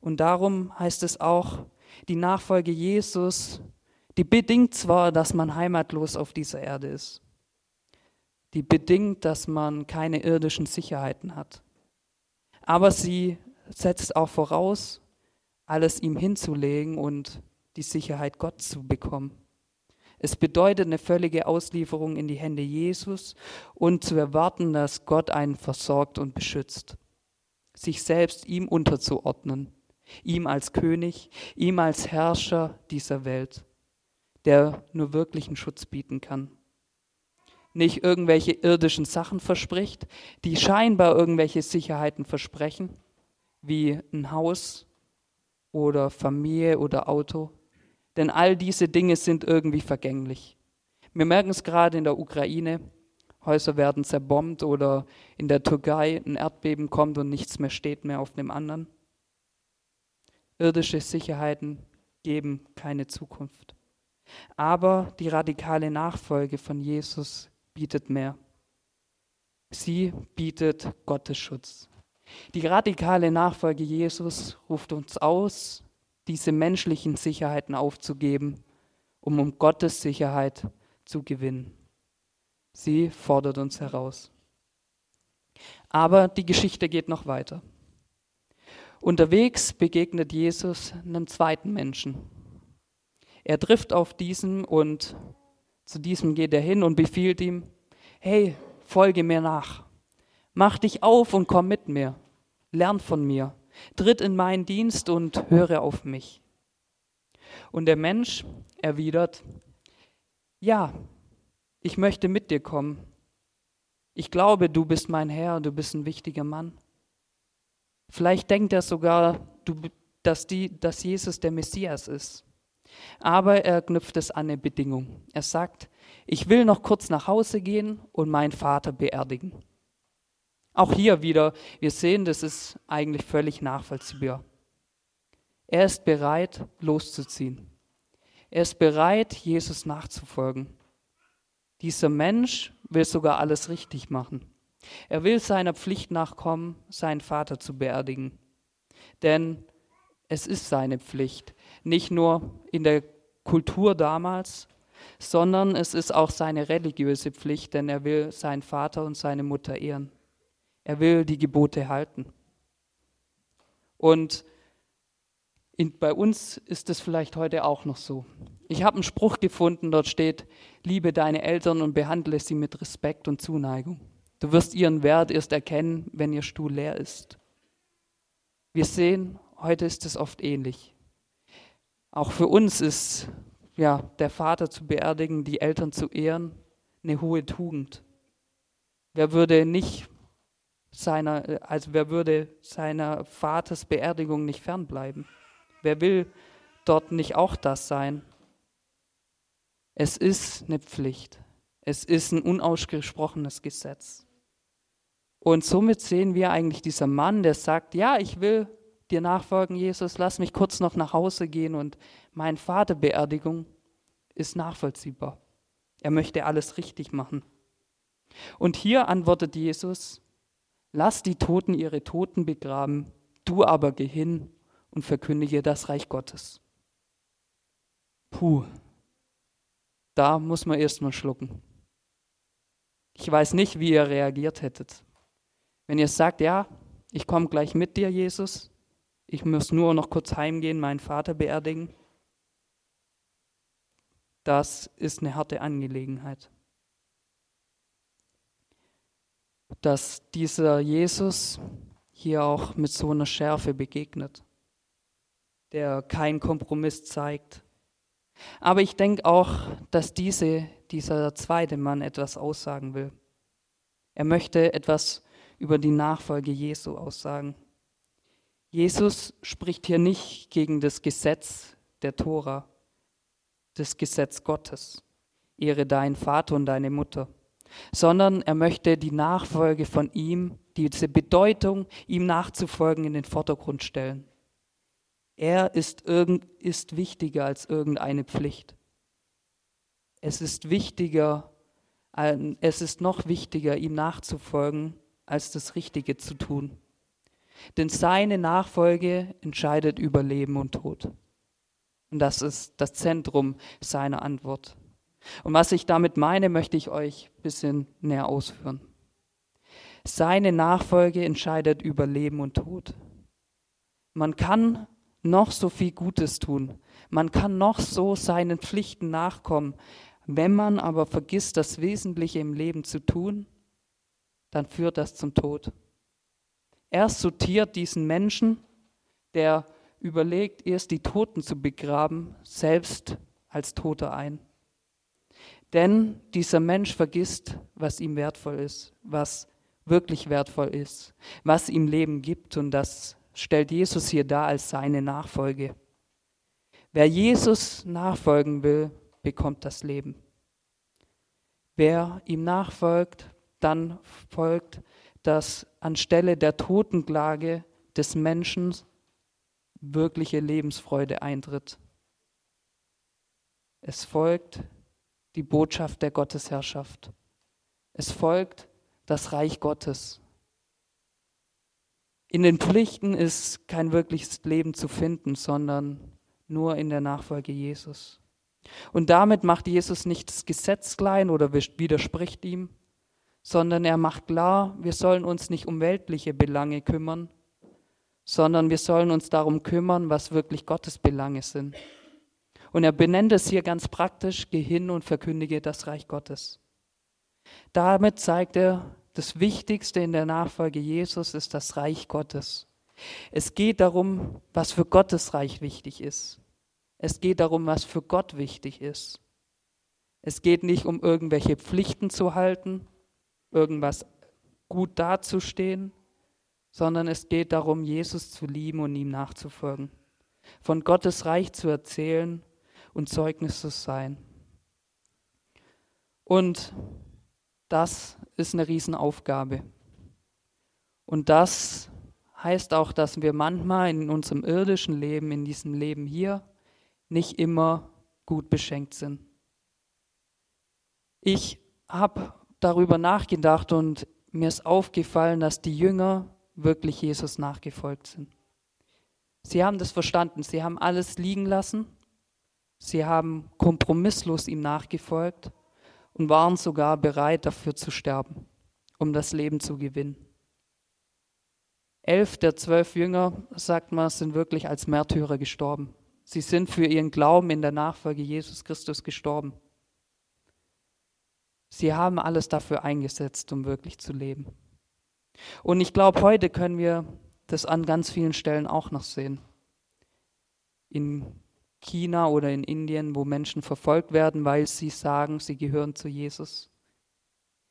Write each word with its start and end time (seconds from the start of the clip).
Und 0.00 0.18
darum 0.18 0.78
heißt 0.78 1.02
es 1.02 1.20
auch, 1.20 1.66
die 2.08 2.16
Nachfolge 2.16 2.70
Jesus, 2.70 3.60
die 4.16 4.24
bedingt 4.24 4.74
zwar, 4.74 5.12
dass 5.12 5.34
man 5.34 5.54
heimatlos 5.54 6.16
auf 6.16 6.32
dieser 6.32 6.60
Erde 6.60 6.88
ist. 6.88 7.22
Die 8.54 8.62
bedingt, 8.62 9.24
dass 9.24 9.46
man 9.46 9.86
keine 9.86 10.22
irdischen 10.22 10.66
Sicherheiten 10.66 11.36
hat. 11.36 11.62
Aber 12.62 12.90
sie 12.90 13.38
setzt 13.68 14.16
auch 14.16 14.28
voraus, 14.28 15.00
alles 15.66 16.02
ihm 16.02 16.16
hinzulegen 16.16 16.98
und 16.98 17.42
die 17.76 17.82
Sicherheit 17.82 18.38
Gott 18.38 18.60
zu 18.60 18.82
bekommen. 18.82 19.32
Es 20.22 20.36
bedeutet 20.36 20.86
eine 20.86 20.98
völlige 20.98 21.46
Auslieferung 21.46 22.16
in 22.16 22.28
die 22.28 22.34
Hände 22.34 22.62
Jesus 22.62 23.34
und 23.74 24.04
zu 24.04 24.16
erwarten, 24.16 24.74
dass 24.74 25.06
Gott 25.06 25.30
einen 25.30 25.56
versorgt 25.56 26.18
und 26.18 26.34
beschützt. 26.34 26.98
Sich 27.74 28.02
selbst 28.02 28.46
ihm 28.46 28.68
unterzuordnen, 28.68 29.72
ihm 30.22 30.46
als 30.46 30.74
König, 30.74 31.30
ihm 31.56 31.78
als 31.78 32.08
Herrscher 32.08 32.78
dieser 32.90 33.24
Welt, 33.24 33.64
der 34.44 34.84
nur 34.92 35.14
wirklichen 35.14 35.56
Schutz 35.56 35.86
bieten 35.86 36.20
kann. 36.20 36.50
Nicht 37.72 38.04
irgendwelche 38.04 38.52
irdischen 38.52 39.06
Sachen 39.06 39.40
verspricht, 39.40 40.06
die 40.44 40.56
scheinbar 40.56 41.16
irgendwelche 41.16 41.62
Sicherheiten 41.62 42.26
versprechen, 42.26 42.94
wie 43.62 44.00
ein 44.12 44.30
Haus 44.32 44.86
oder 45.72 46.10
Familie 46.10 46.78
oder 46.78 47.08
Auto, 47.08 47.52
denn 48.16 48.30
all 48.30 48.56
diese 48.56 48.88
Dinge 48.88 49.16
sind 49.16 49.44
irgendwie 49.44 49.80
vergänglich. 49.80 50.56
Wir 51.12 51.26
merken 51.26 51.50
es 51.50 51.64
gerade 51.64 51.98
in 51.98 52.04
der 52.04 52.18
Ukraine, 52.18 52.80
Häuser 53.44 53.76
werden 53.76 54.04
zerbombt 54.04 54.62
oder 54.62 55.06
in 55.38 55.48
der 55.48 55.62
Türkei 55.62 56.22
ein 56.24 56.36
Erdbeben 56.36 56.90
kommt 56.90 57.16
und 57.16 57.30
nichts 57.30 57.58
mehr 57.58 57.70
steht 57.70 58.04
mehr 58.04 58.20
auf 58.20 58.32
dem 58.32 58.50
anderen. 58.50 58.86
Irdische 60.58 61.00
Sicherheiten 61.00 61.78
geben 62.22 62.66
keine 62.74 63.06
Zukunft. 63.06 63.74
Aber 64.56 65.12
die 65.18 65.28
radikale 65.28 65.90
Nachfolge 65.90 66.58
von 66.58 66.80
Jesus 66.80 67.50
bietet 67.72 68.10
mehr. 68.10 68.36
Sie 69.70 70.12
bietet 70.36 70.92
Gottes 71.06 71.38
Schutz. 71.38 71.88
Die 72.54 72.66
radikale 72.66 73.30
Nachfolge 73.30 73.82
Jesus 73.82 74.58
ruft 74.68 74.92
uns 74.92 75.16
aus, 75.16 75.82
diese 76.30 76.52
menschlichen 76.52 77.16
Sicherheiten 77.16 77.74
aufzugeben, 77.74 78.62
um 79.20 79.40
um 79.40 79.58
Gottes 79.58 80.00
Sicherheit 80.00 80.68
zu 81.04 81.24
gewinnen. 81.24 81.76
Sie 82.72 83.10
fordert 83.10 83.58
uns 83.58 83.80
heraus. 83.80 84.30
Aber 85.88 86.28
die 86.28 86.46
Geschichte 86.46 86.88
geht 86.88 87.08
noch 87.08 87.26
weiter. 87.26 87.62
Unterwegs 89.00 89.72
begegnet 89.72 90.32
Jesus 90.32 90.94
einem 91.04 91.26
zweiten 91.26 91.72
Menschen. 91.72 92.14
Er 93.42 93.58
trifft 93.58 93.92
auf 93.92 94.14
diesen 94.14 94.64
und 94.64 95.16
zu 95.84 95.98
diesem 95.98 96.36
geht 96.36 96.54
er 96.54 96.60
hin 96.60 96.84
und 96.84 96.94
befiehlt 96.94 97.40
ihm, 97.40 97.64
hey, 98.20 98.54
folge 98.84 99.24
mir 99.24 99.40
nach. 99.40 99.84
Mach 100.54 100.78
dich 100.78 101.02
auf 101.02 101.34
und 101.34 101.48
komm 101.48 101.66
mit 101.66 101.88
mir. 101.88 102.14
Lern 102.70 103.00
von 103.00 103.24
mir 103.24 103.52
tritt 103.96 104.20
in 104.20 104.36
meinen 104.36 104.66
Dienst 104.66 105.08
und 105.08 105.50
höre 105.50 105.82
auf 105.82 106.04
mich. 106.04 106.42
Und 107.72 107.86
der 107.86 107.96
Mensch 107.96 108.44
erwidert, 108.82 109.42
ja, 110.60 110.92
ich 111.80 111.96
möchte 111.96 112.28
mit 112.28 112.50
dir 112.50 112.60
kommen. 112.60 113.02
Ich 114.14 114.30
glaube, 114.30 114.68
du 114.68 114.84
bist 114.84 115.08
mein 115.08 115.28
Herr, 115.28 115.60
du 115.60 115.72
bist 115.72 115.94
ein 115.94 116.04
wichtiger 116.04 116.44
Mann. 116.44 116.76
Vielleicht 118.10 118.50
denkt 118.50 118.72
er 118.72 118.82
sogar, 118.82 119.40
dass, 120.22 120.46
die, 120.46 120.78
dass 120.78 121.02
Jesus 121.02 121.40
der 121.40 121.52
Messias 121.52 122.08
ist. 122.08 122.44
Aber 123.20 123.64
er 123.64 123.82
knüpft 123.82 124.16
es 124.16 124.30
an 124.30 124.46
eine 124.46 124.58
Bedingung. 124.58 125.22
Er 125.32 125.42
sagt, 125.42 125.88
ich 126.26 126.48
will 126.48 126.64
noch 126.64 126.82
kurz 126.82 127.08
nach 127.08 127.28
Hause 127.28 127.60
gehen 127.60 128.00
und 128.12 128.28
meinen 128.28 128.52
Vater 128.52 128.92
beerdigen. 128.92 129.52
Auch 130.80 130.94
hier 130.94 131.20
wieder, 131.20 131.52
wir 131.78 131.90
sehen, 131.90 132.24
das 132.24 132.42
ist 132.42 132.78
eigentlich 132.86 133.22
völlig 133.22 133.60
nachvollziehbar. 133.60 134.42
Er 135.66 135.84
ist 135.84 136.06
bereit, 136.06 136.64
loszuziehen. 136.80 137.70
Er 138.48 138.62
ist 138.62 138.78
bereit, 138.78 139.34
Jesus 139.34 139.84
nachzufolgen. 139.84 140.68
Dieser 141.82 142.08
Mensch 142.08 142.72
will 142.88 143.04
sogar 143.04 143.38
alles 143.38 143.68
richtig 143.68 144.08
machen. 144.08 144.46
Er 145.10 145.22
will 145.22 145.38
seiner 145.38 145.74
Pflicht 145.74 146.10
nachkommen, 146.10 146.76
seinen 146.88 147.20
Vater 147.20 147.60
zu 147.60 147.76
beerdigen. 147.76 148.38
Denn 149.20 149.62
es 150.28 150.46
ist 150.46 150.70
seine 150.70 150.98
Pflicht, 150.98 151.54
nicht 151.82 152.10
nur 152.10 152.58
in 152.72 152.84
der 152.84 153.02
Kultur 153.44 153.94
damals, 153.94 154.66
sondern 155.18 155.76
es 155.76 155.92
ist 155.92 156.14
auch 156.14 156.30
seine 156.30 156.70
religiöse 156.70 157.32
Pflicht, 157.32 157.74
denn 157.74 157.90
er 157.90 158.02
will 158.02 158.32
seinen 158.32 158.62
Vater 158.62 159.04
und 159.04 159.14
seine 159.14 159.42
Mutter 159.42 159.76
ehren. 159.76 160.10
Er 160.84 161.00
will 161.00 161.24
die 161.24 161.38
Gebote 161.38 161.88
halten. 161.88 162.26
Und 163.96 164.44
in, 165.76 165.98
bei 165.98 166.12
uns 166.12 166.58
ist 166.58 166.90
es 166.90 167.00
vielleicht 167.00 167.36
heute 167.36 167.64
auch 167.64 167.84
noch 167.84 167.96
so. 167.96 168.26
Ich 168.68 168.82
habe 168.82 168.96
einen 168.96 169.02
Spruch 169.02 169.40
gefunden, 169.40 169.90
dort 169.90 170.08
steht, 170.08 170.46
liebe 170.84 171.12
deine 171.12 171.42
Eltern 171.42 171.82
und 171.82 171.94
behandle 171.94 172.38
sie 172.38 172.54
mit 172.54 172.80
Respekt 172.80 173.28
und 173.28 173.40
Zuneigung. 173.40 174.00
Du 174.40 174.52
wirst 174.52 174.74
ihren 174.74 175.02
Wert 175.02 175.30
erst 175.30 175.52
erkennen, 175.52 176.10
wenn 176.12 176.32
ihr 176.32 176.42
Stuhl 176.42 176.72
leer 176.72 176.96
ist. 176.96 177.38
Wir 178.72 178.84
sehen, 178.84 179.38
heute 179.56 179.84
ist 179.86 180.06
es 180.06 180.16
oft 180.16 180.42
ähnlich. 180.42 180.94
Auch 182.10 182.30
für 182.30 182.46
uns 182.46 182.80
ist 182.80 183.28
ja, 183.80 184.02
der 184.18 184.28
Vater 184.28 184.68
zu 184.68 184.86
beerdigen, 184.86 185.42
die 185.42 185.62
Eltern 185.62 185.90
zu 185.90 186.10
ehren, 186.10 186.52
eine 187.02 187.22
hohe 187.22 187.46
Tugend. 187.46 188.04
Wer 189.14 189.32
würde 189.32 189.64
nicht 189.64 190.09
seiner, 191.00 191.60
also 191.62 191.92
wer 191.92 192.10
würde 192.10 192.48
seiner 192.60 193.24
Vaters 193.24 193.84
Beerdigung 193.84 194.44
nicht 194.44 194.62
fernbleiben? 194.62 195.26
Wer 195.82 196.00
will 196.00 196.26
dort 196.84 197.12
nicht 197.12 197.34
auch 197.34 197.56
das 197.56 197.88
sein? 197.88 198.22
Es 199.94 200.16
ist 200.16 200.64
eine 200.66 200.78
Pflicht. 200.78 201.38
Es 201.80 202.04
ist 202.04 202.32
ein 202.32 202.42
unausgesprochenes 202.42 203.62
Gesetz. 203.62 204.26
Und 205.38 205.64
somit 205.64 206.00
sehen 206.00 206.34
wir 206.34 206.50
eigentlich 206.50 206.82
dieser 206.82 207.06
Mann, 207.06 207.42
der 207.42 207.54
sagt, 207.54 207.94
ja, 207.94 208.18
ich 208.18 208.40
will 208.40 208.68
dir 209.10 209.20
nachfolgen, 209.20 209.76
Jesus, 209.76 210.18
lass 210.18 210.38
mich 210.38 210.52
kurz 210.52 210.80
noch 210.80 210.94
nach 210.94 211.12
Hause 211.14 211.48
gehen 211.48 211.74
und 211.74 211.98
mein 212.32 212.56
Vaterbeerdigung 212.56 213.66
ist 214.34 214.54
nachvollziehbar. 214.54 215.40
Er 216.00 216.10
möchte 216.10 216.44
alles 216.44 216.76
richtig 216.76 217.12
machen. 217.12 217.42
Und 218.58 218.76
hier 218.76 219.08
antwortet 219.08 219.56
Jesus, 219.56 220.22
Lass 220.92 221.22
die 221.22 221.36
Toten 221.36 221.74
ihre 221.74 222.02
Toten 222.02 222.46
begraben, 222.46 223.12
du 223.44 223.64
aber 223.64 223.92
geh 223.92 224.06
hin 224.06 224.50
und 224.90 225.04
verkündige 225.04 225.62
das 225.62 225.88
Reich 225.88 226.08
Gottes. 226.08 226.60
Puh, 228.30 228.64
da 230.14 230.38
muss 230.38 230.66
man 230.66 230.78
erstmal 230.78 231.12
schlucken. 231.12 231.62
Ich 233.14 233.30
weiß 233.30 233.54
nicht, 233.54 233.78
wie 233.78 233.90
ihr 233.90 234.08
reagiert 234.08 234.62
hättet. 234.62 235.04
Wenn 235.86 235.98
ihr 235.98 236.08
sagt, 236.08 236.40
ja, 236.40 236.66
ich 237.12 237.26
komme 237.26 237.48
gleich 237.48 237.74
mit 237.74 237.96
dir, 237.96 238.10
Jesus, 238.10 238.70
ich 239.26 239.44
muss 239.44 239.72
nur 239.72 239.94
noch 239.94 240.10
kurz 240.10 240.36
heimgehen, 240.36 240.80
meinen 240.80 241.00
Vater 241.00 241.34
beerdigen, 241.34 241.94
das 244.44 244.86
ist 244.96 245.20
eine 245.20 245.34
harte 245.34 245.60
Angelegenheit. 245.60 246.50
Dass 249.80 250.28
dieser 250.32 250.80
Jesus 250.80 251.58
hier 252.12 252.44
auch 252.44 252.76
mit 252.76 252.92
so 252.92 253.10
einer 253.10 253.26
Schärfe 253.26 253.72
begegnet, 253.72 254.44
der 255.72 256.02
keinen 256.02 256.40
Kompromiss 256.40 257.04
zeigt. 257.04 257.62
Aber 258.60 258.82
ich 258.82 258.96
denke 258.96 259.24
auch, 259.24 259.68
dass 259.90 260.12
diese, 260.12 260.68
dieser 260.90 261.34
zweite 261.34 261.76
Mann 261.76 262.02
etwas 262.02 262.36
aussagen 262.36 262.94
will. 262.94 263.12
Er 264.14 264.24
möchte 264.24 264.72
etwas 264.74 265.22
über 265.58 265.78
die 265.78 265.90
Nachfolge 265.90 266.50
Jesu 266.50 266.96
aussagen. 266.96 267.54
Jesus 268.70 269.34
spricht 269.42 269.86
hier 269.86 269.98
nicht 269.98 270.50
gegen 270.50 270.80
das 270.80 271.02
Gesetz 271.02 271.76
der 272.02 272.16
Tora, 272.16 272.68
das 273.74 273.96
Gesetz 273.96 274.44
Gottes. 274.44 275.02
Ehre 275.56 275.86
deinen 275.86 276.16
Vater 276.16 276.54
und 276.54 276.66
deine 276.66 276.90
Mutter 276.90 277.28
sondern 277.92 278.42
er 278.42 278.54
möchte 278.54 278.96
die 278.96 279.12
Nachfolge 279.12 279.86
von 279.86 280.10
ihm, 280.12 280.58
diese 280.76 281.08
Bedeutung, 281.08 281.86
ihm 282.06 282.26
nachzufolgen, 282.26 283.04
in 283.04 283.14
den 283.14 283.24
Vordergrund 283.24 283.82
stellen. 283.82 284.24
Er 285.36 285.74
ist, 285.74 286.06
irgend, 286.06 286.44
ist 286.58 286.96
wichtiger 286.96 287.46
als 287.46 287.64
irgendeine 287.64 288.24
Pflicht. 288.24 288.76
Es 290.20 290.40
ist 290.42 290.68
wichtiger, 290.68 291.50
Es 292.60 292.82
ist 292.82 293.00
noch 293.00 293.26
wichtiger, 293.26 293.76
ihm 293.76 293.94
nachzufolgen, 293.94 294.94
als 295.24 295.52
das 295.52 295.76
Richtige 295.76 296.16
zu 296.16 296.34
tun. 296.34 296.76
Denn 297.76 297.88
seine 297.88 298.36
Nachfolge 298.36 299.34
entscheidet 299.40 299.98
über 299.98 300.22
Leben 300.22 300.56
und 300.56 300.72
Tod. 300.72 301.10
Und 302.10 302.18
das 302.18 302.42
ist 302.42 302.74
das 302.78 302.92
Zentrum 302.92 303.56
seiner 303.80 304.22
Antwort. 304.22 304.76
Und 305.44 305.54
was 305.54 305.72
ich 305.72 305.86
damit 305.86 306.16
meine, 306.16 306.48
möchte 306.48 306.76
ich 306.76 306.88
euch 306.88 307.30
ein 307.36 307.42
bisschen 307.42 307.86
näher 308.00 308.28
ausführen. 308.28 308.80
Seine 310.04 310.52
Nachfolge 310.52 311.24
entscheidet 311.24 311.82
über 311.82 312.06
Leben 312.06 312.40
und 312.40 312.54
Tod. 312.54 312.94
Man 314.14 314.36
kann 314.36 314.86
noch 315.22 315.52
so 315.52 315.68
viel 315.68 315.92
Gutes 315.92 316.38
tun. 316.38 316.78
Man 317.10 317.30
kann 317.30 317.58
noch 317.58 317.78
so 317.78 318.16
seinen 318.16 318.58
Pflichten 318.58 319.10
nachkommen. 319.10 319.74
Wenn 320.26 320.54
man 320.54 320.78
aber 320.78 321.06
vergisst, 321.06 321.56
das 321.56 321.80
Wesentliche 321.80 322.38
im 322.38 322.54
Leben 322.54 322.84
zu 322.84 323.04
tun, 323.04 323.46
dann 324.50 324.66
führt 324.66 324.96
das 324.96 325.14
zum 325.14 325.34
Tod. 325.34 325.72
Er 326.90 327.08
sortiert 327.08 327.76
diesen 327.76 328.06
Menschen, 328.06 328.58
der 329.34 329.66
überlegt, 330.00 330.66
erst 330.66 330.90
die 330.90 331.00
Toten 331.00 331.42
zu 331.42 331.60
begraben, 331.60 332.34
selbst 332.42 333.16
als 333.48 333.74
Toter 333.74 334.12
ein. 334.12 334.40
Denn 335.72 336.20
dieser 336.34 336.60
Mensch 336.60 336.94
vergisst, 336.94 337.58
was 337.74 338.00
ihm 338.00 338.16
wertvoll 338.16 338.58
ist, 338.58 338.92
was 339.02 339.48
wirklich 339.84 340.28
wertvoll 340.28 340.68
ist, 340.68 341.14
was 341.44 341.68
ihm 341.68 341.86
Leben 341.86 342.22
gibt 342.22 342.56
und 342.56 342.70
das 342.70 343.16
stellt 343.32 343.70
Jesus 343.70 344.08
hier 344.08 344.24
dar 344.24 344.46
als 344.46 344.70
seine 344.70 345.00
Nachfolge. 345.02 345.74
Wer 346.92 347.08
Jesus 347.08 347.84
nachfolgen 347.84 348.62
will, 348.62 348.90
bekommt 349.22 349.64
das 349.64 349.82
Leben. 349.84 350.16
Wer 351.76 352.20
ihm 352.24 352.42
nachfolgt, 352.42 353.30
dann 353.60 353.98
folgt, 354.30 354.82
dass 355.22 355.66
anstelle 355.80 356.36
der 356.36 356.56
Totenklage 356.56 357.64
des 357.96 358.14
Menschen 358.14 358.74
wirkliche 359.80 360.40
Lebensfreude 360.40 361.22
eintritt. 361.22 361.78
Es 363.80 364.04
folgt 364.04 364.60
die 365.34 365.42
Botschaft 365.42 366.02
der 366.02 366.10
Gottesherrschaft. 366.10 367.12
Es 367.92 368.10
folgt 368.10 368.68
das 369.06 369.32
Reich 369.32 369.60
Gottes. 369.60 370.20
In 372.28 372.42
den 372.42 372.58
Pflichten 372.58 373.14
ist 373.14 373.66
kein 373.66 373.92
wirkliches 373.92 374.44
Leben 374.44 374.74
zu 374.74 374.86
finden, 374.86 375.34
sondern 375.34 376.00
nur 376.46 376.76
in 376.76 376.90
der 376.90 377.00
Nachfolge 377.00 377.52
Jesus. 377.52 378.20
Und 378.92 379.10
damit 379.10 379.42
macht 379.42 379.66
Jesus 379.66 380.06
nicht 380.06 380.28
das 380.28 380.44
Gesetz 380.44 380.96
klein 380.96 381.30
oder 381.30 381.52
widerspricht 381.52 382.44
ihm, 382.44 382.68
sondern 383.42 383.84
er 383.84 383.96
macht 383.96 384.26
klar, 384.26 384.76
wir 384.80 384.92
sollen 384.92 385.24
uns 385.24 385.50
nicht 385.50 385.66
um 385.66 385.80
weltliche 385.80 386.34
Belange 386.34 386.82
kümmern, 386.82 387.28
sondern 388.24 388.70
wir 388.70 388.78
sollen 388.78 389.10
uns 389.10 389.30
darum 389.30 389.62
kümmern, 389.62 390.10
was 390.10 390.30
wirklich 390.30 390.66
Gottes 390.66 390.98
Belange 390.98 391.42
sind. 391.42 391.74
Und 392.72 392.84
er 392.84 392.92
benennt 392.92 393.32
es 393.32 393.48
hier 393.48 393.62
ganz 393.62 393.88
praktisch, 393.88 394.48
geh 394.50 394.62
hin 394.62 394.90
und 394.90 395.04
verkündige 395.04 395.60
das 395.60 395.86
Reich 395.86 396.06
Gottes. 396.06 396.60
Damit 397.72 398.18
zeigt 398.18 398.56
er, 398.56 398.94
das 399.14 399.40
Wichtigste 399.40 400.00
in 400.00 400.12
der 400.12 400.26
Nachfolge 400.26 400.78
Jesus 400.78 401.34
ist 401.34 401.52
das 401.52 401.76
Reich 401.76 402.06
Gottes. 402.06 402.68
Es 403.32 403.54
geht 403.54 403.80
darum, 403.80 404.40
was 404.52 404.72
für 404.72 404.84
Gottes 404.84 405.34
Reich 405.34 405.60
wichtig 405.60 406.00
ist. 406.00 406.40
Es 406.98 407.20
geht 407.20 407.40
darum, 407.40 407.66
was 407.66 407.84
für 407.84 408.02
Gott 408.02 408.36
wichtig 408.36 408.80
ist. 408.80 409.20
Es 410.22 410.42
geht 410.42 410.62
nicht 410.62 410.84
um 410.84 411.00
irgendwelche 411.00 411.56
Pflichten 411.56 412.10
zu 412.10 412.34
halten, 412.34 412.86
irgendwas 413.50 414.06
gut 414.68 414.98
dazustehen, 414.98 415.92
sondern 416.70 417.08
es 417.08 417.28
geht 417.28 417.52
darum, 417.52 417.82
Jesus 417.84 418.30
zu 418.30 418.46
lieben 418.46 418.80
und 418.80 418.94
ihm 418.94 419.08
nachzufolgen, 419.08 419.90
von 420.60 420.84
Gottes 420.84 421.24
Reich 421.24 421.52
zu 421.52 421.68
erzählen 421.68 422.42
und 422.92 423.08
Zeugnis 423.08 423.60
zu 423.60 423.70
sein. 423.70 424.16
Und 426.24 426.72
das 427.68 428.16
ist 428.36 428.54
eine 428.54 428.68
Riesenaufgabe. 428.68 429.62
Und 431.06 431.28
das 431.28 431.90
heißt 432.42 432.72
auch, 432.74 432.92
dass 432.92 433.20
wir 433.20 433.32
manchmal 433.32 433.90
in 433.90 434.10
unserem 434.10 434.44
irdischen 434.44 435.00
Leben, 435.00 435.32
in 435.32 435.44
diesem 435.44 435.74
Leben 435.74 436.06
hier, 436.06 436.42
nicht 437.08 437.38
immer 437.38 437.90
gut 438.26 438.48
beschenkt 438.48 438.94
sind. 438.94 439.20
Ich 441.20 441.58
habe 441.88 442.32
darüber 442.60 442.96
nachgedacht 442.96 443.72
und 443.72 444.06
mir 444.30 444.48
ist 444.48 444.64
aufgefallen, 444.64 445.40
dass 445.40 445.60
die 445.60 445.76
Jünger 445.76 446.34
wirklich 446.54 447.02
Jesus 447.02 447.38
nachgefolgt 447.38 448.06
sind. 448.06 448.36
Sie 449.42 449.64
haben 449.64 449.78
das 449.78 449.90
verstanden, 449.90 450.42
sie 450.42 450.62
haben 450.62 450.78
alles 450.78 451.18
liegen 451.18 451.46
lassen, 451.46 451.86
sie 452.80 453.04
haben 453.04 453.48
kompromisslos 453.58 454.48
ihm 454.48 454.60
nachgefolgt 454.60 455.52
und 456.14 456.28
waren 456.28 456.56
sogar 456.56 456.96
bereit 456.96 457.46
dafür 457.46 457.76
zu 457.76 457.92
sterben, 457.92 458.46
um 458.98 459.12
das 459.12 459.32
Leben 459.32 459.60
zu 459.60 459.78
gewinnen. 459.78 460.16
Elf 462.02 462.38
der 462.38 462.56
zwölf 462.56 462.96
Jünger, 462.96 463.46
sagt 463.54 463.92
man, 463.92 464.10
sind 464.10 464.34
wirklich 464.34 464.68
als 464.68 464.86
Märtyrer 464.86 465.38
gestorben. 465.38 465.94
Sie 466.24 466.40
sind 466.40 466.70
für 466.70 466.86
ihren 466.86 467.10
Glauben 467.10 467.50
in 467.50 467.62
der 467.62 467.72
Nachfolge 467.72 468.22
Jesus 468.22 468.64
Christus 468.64 469.04
gestorben. 469.04 469.52
Sie 471.72 471.94
haben 471.94 472.18
alles 472.18 472.48
dafür 472.48 472.84
eingesetzt, 472.84 473.52
um 473.52 473.64
wirklich 473.64 473.98
zu 473.98 474.12
leben. 474.12 474.46
Und 475.62 475.80
ich 475.80 475.92
glaube, 475.92 476.20
heute 476.22 476.50
können 476.50 476.78
wir 476.78 477.04
das 477.46 477.66
an 477.66 477.84
ganz 477.84 478.10
vielen 478.10 478.32
Stellen 478.32 478.66
auch 478.66 478.90
noch 478.90 479.02
sehen. 479.02 479.40
In 480.88 481.39
China 481.80 482.28
oder 482.28 482.50
in 482.50 482.64
Indien, 482.64 483.14
wo 483.14 483.24
Menschen 483.24 483.62
verfolgt 483.62 484.12
werden, 484.12 484.44
weil 484.44 484.66
sie 484.66 484.90
sagen, 484.90 485.40
sie 485.40 485.56
gehören 485.56 485.94
zu 485.94 486.08
Jesus. 486.08 486.70